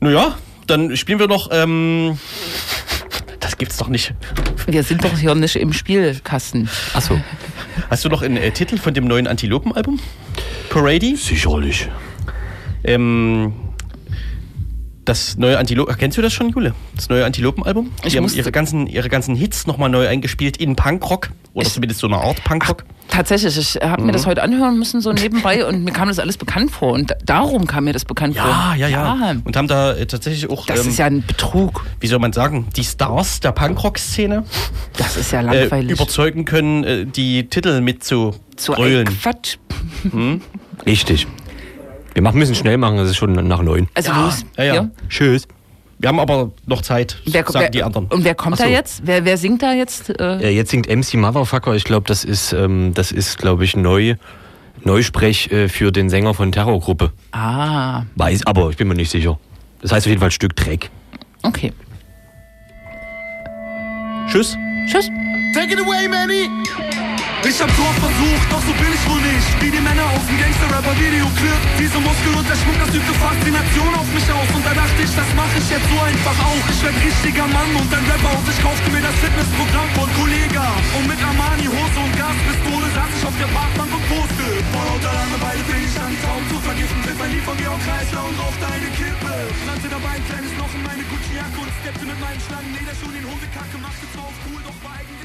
Naja, 0.00 0.36
dann 0.66 0.96
spielen 0.96 1.18
wir 1.18 1.28
noch. 1.28 1.48
Ähm, 1.50 2.18
das 3.40 3.56
gibt's 3.58 3.76
doch 3.76 3.88
nicht. 3.88 4.14
Wir 4.66 4.82
sind 4.82 5.04
doch 5.04 5.16
hier 5.16 5.34
nicht 5.34 5.56
im 5.56 5.72
Spielkasten. 5.72 6.68
Achso. 6.94 7.20
Hast 7.90 8.04
du 8.04 8.08
noch 8.08 8.22
einen 8.22 8.36
äh, 8.36 8.50
Titel 8.50 8.78
von 8.78 8.94
dem 8.94 9.06
neuen 9.06 9.26
Antilopen-Album? 9.26 10.00
Parady? 10.70 11.16
Sicherlich. 11.16 11.88
Ähm, 12.84 13.52
das 15.06 15.36
neue 15.38 15.58
Antilopen. 15.58 15.96
Kennst 15.96 16.18
du 16.18 16.22
das 16.22 16.32
schon, 16.32 16.50
Jule? 16.50 16.74
Das 16.94 17.08
neue 17.08 17.24
Antilopen-Album? 17.24 17.90
Ich 18.04 18.10
Die 18.12 18.16
haben 18.18 18.24
musste- 18.24 18.38
ihre 18.38 18.52
ganzen, 18.52 18.86
ihre 18.86 19.08
ganzen 19.08 19.34
Hits 19.34 19.66
nochmal 19.66 19.88
neu 19.88 20.06
eingespielt 20.06 20.56
in 20.58 20.76
Punkrock. 20.76 21.30
Oder 21.54 21.66
Ich- 21.66 21.72
zumindest 21.72 22.00
so 22.00 22.06
eine 22.06 22.18
Art 22.18 22.44
Punkrock. 22.44 22.84
Tatsächlich, 23.08 23.56
ich 23.56 23.76
habe 23.82 24.02
mir 24.02 24.12
das 24.12 24.26
heute 24.26 24.42
anhören 24.42 24.78
müssen, 24.78 25.00
so 25.00 25.12
nebenbei, 25.12 25.64
und 25.64 25.84
mir 25.84 25.92
kam 25.92 26.08
das 26.08 26.18
alles 26.18 26.36
bekannt 26.36 26.70
vor. 26.72 26.92
Und 26.92 27.12
da- 27.12 27.14
darum 27.24 27.66
kam 27.66 27.84
mir 27.84 27.92
das 27.92 28.04
bekannt 28.04 28.36
vor. 28.36 28.44
Ja, 28.46 28.74
ja, 28.74 28.88
ja. 28.88 29.36
Und 29.44 29.56
haben 29.56 29.68
da 29.68 29.94
äh, 29.94 30.06
tatsächlich 30.06 30.50
auch, 30.50 30.66
Das 30.66 30.80
ähm, 30.84 30.88
ist 30.90 30.98
ja 30.98 31.06
ein 31.06 31.24
Betrug. 31.24 31.86
wie 32.00 32.08
soll 32.08 32.18
man 32.18 32.32
sagen, 32.32 32.66
die 32.76 32.84
Stars 32.84 33.40
der 33.40 33.52
Punkrock-Szene 33.52 34.44
Das 34.98 35.16
ist 35.16 35.30
ja 35.32 35.40
äh, 35.40 35.44
langweilig. 35.60 35.92
überzeugen 35.92 36.44
können, 36.44 36.84
äh, 36.84 37.06
die 37.06 37.48
Titel 37.48 37.80
mit 37.80 38.02
zu 38.04 38.34
grölen. 38.58 39.06
Quatsch. 39.22 39.56
Richtig. 40.84 41.26
Wir 42.16 42.22
machen, 42.22 42.38
müssen 42.38 42.54
schnell 42.54 42.78
machen, 42.78 42.96
es 42.98 43.10
ist 43.10 43.16
schon 43.18 43.32
nach 43.34 43.60
neun. 43.60 43.88
Also 43.92 44.10
Ja, 44.10 44.24
los. 44.24 44.46
ja, 44.56 44.64
ja. 44.64 44.72
Hier. 44.72 44.90
Tschüss. 45.10 45.46
Wir 45.98 46.08
haben 46.08 46.18
aber 46.18 46.50
noch 46.64 46.80
Zeit, 46.80 47.18
Wer, 47.26 47.44
sagen 47.44 47.60
wer, 47.64 47.68
die 47.68 47.82
anderen. 47.82 48.06
Und 48.06 48.24
wer 48.24 48.34
kommt 48.34 48.56
so. 48.56 48.64
da 48.64 48.70
jetzt? 48.70 49.02
Wer, 49.04 49.26
wer 49.26 49.36
singt 49.36 49.62
da 49.62 49.74
jetzt? 49.74 50.18
Äh, 50.18 50.38
Äh, 50.38 50.50
jetzt 50.56 50.70
singt 50.70 50.88
MC 50.88 51.12
Motherfucker. 51.14 51.74
Ich 51.74 51.84
glaube, 51.84 52.06
das 52.08 52.24
ist, 52.24 52.54
ähm, 52.54 52.92
das 52.94 53.12
ist, 53.12 53.36
glaube 53.36 53.64
ich, 53.64 53.76
neu, 53.76 54.14
Neusprech 54.82 55.52
äh, 55.52 55.68
für 55.68 55.92
den 55.92 56.08
Sänger 56.08 56.32
von 56.32 56.52
Terrorgruppe. 56.52 57.12
Ah, 57.32 58.04
Weiß, 58.14 58.46
aber 58.46 58.70
ich 58.70 58.78
bin 58.78 58.88
mir 58.88 58.94
nicht 58.94 59.10
sicher. 59.10 59.38
Das 59.82 59.92
heißt 59.92 60.06
auf 60.06 60.08
jeden 60.10 60.20
Fall 60.22 60.30
Stück 60.30 60.56
Dreck. 60.56 60.88
okay. 61.42 61.70
Tschüss. 64.28 64.56
Tschüss. 64.86 65.10
Take 65.54 65.74
it 65.74 65.80
away, 65.80 66.08
Manny! 66.08 66.48
Ich 67.46 67.62
hab 67.62 67.70
oft 67.70 68.00
versucht, 68.02 68.46
doch 68.50 68.58
so 68.58 68.74
bin 68.74 68.90
ich 68.90 69.04
wohl 69.06 69.22
nicht. 69.22 69.46
Wie 69.62 69.70
die 69.70 69.78
Männer 69.78 70.02
aus 70.18 70.26
dem 70.26 70.34
Gangster-Rapper-Videoclip. 70.34 71.62
Diese 71.78 71.98
Muskel 72.02 72.34
und 72.34 72.42
der 72.42 72.58
Schmuck, 72.58 72.74
das 72.82 72.90
übte 72.90 73.14
Faszination 73.22 73.92
auf 73.94 74.08
mich 74.10 74.26
aus. 74.34 74.50
Und 74.50 74.66
da 74.66 74.74
dachte 74.74 74.98
ich, 74.98 75.14
das 75.14 75.30
mache 75.38 75.54
ich 75.54 75.68
jetzt 75.70 75.86
so 75.86 75.94
einfach 75.94 76.34
auch. 76.42 76.64
Ich 76.66 76.82
werd 76.82 76.98
richtiger 76.98 77.46
Mann 77.46 77.70
und 77.78 77.86
ein 77.86 78.02
Rapper 78.10 78.34
und 78.34 78.50
ich 78.50 78.58
kaufte 78.58 78.90
mir 78.90 78.98
das 78.98 79.14
Fitnessprogramm 79.22 79.90
von 79.94 80.10
Kollega. 80.18 80.66
Und 80.98 81.06
mit 81.06 81.22
Armani, 81.22 81.70
Hose 81.70 81.98
und 82.02 82.14
Gaspistole 82.18 82.88
saß 82.98 83.12
ich 83.14 83.24
auf 83.30 83.36
der 83.38 83.50
Parkbank 83.54 83.94
und 83.94 84.04
poste. 84.10 84.46
Vor 84.74 84.82
lauter 84.90 85.14
Langeweile 85.14 85.62
fing 85.70 85.82
ich 85.86 85.96
an, 86.02 86.12
Traum 86.26 86.42
zu 86.50 86.58
vergiften. 86.66 86.98
Griff 87.06 87.20
ein 87.22 87.30
Lied 87.30 87.46
von 87.46 87.56
Georg 87.62 87.78
Kreisler 87.86 88.26
und 88.26 88.34
rauchte 88.42 88.66
eine 88.74 88.90
Kippe. 88.90 89.34
Rannte 89.70 89.86
dabei 89.86 90.18
ein 90.18 90.24
kleines 90.26 90.50
Loch 90.58 90.74
in 90.74 90.82
meine 90.82 91.04
Gucci-Jacke 91.06 91.58
und 91.62 91.70
steppte 91.78 92.04
mit 92.10 92.18
meinen 92.18 92.42
Schlangen 92.42 92.74
Lederschuhen 92.74 93.14
in 93.14 93.22
Hundekacke. 93.22 93.78
Machte 93.78 94.04
zwar 94.10 94.26
auf 94.34 94.38
cool, 94.50 94.60
doch 94.66 94.78
war 94.82 94.98
eigentlich 94.98 95.15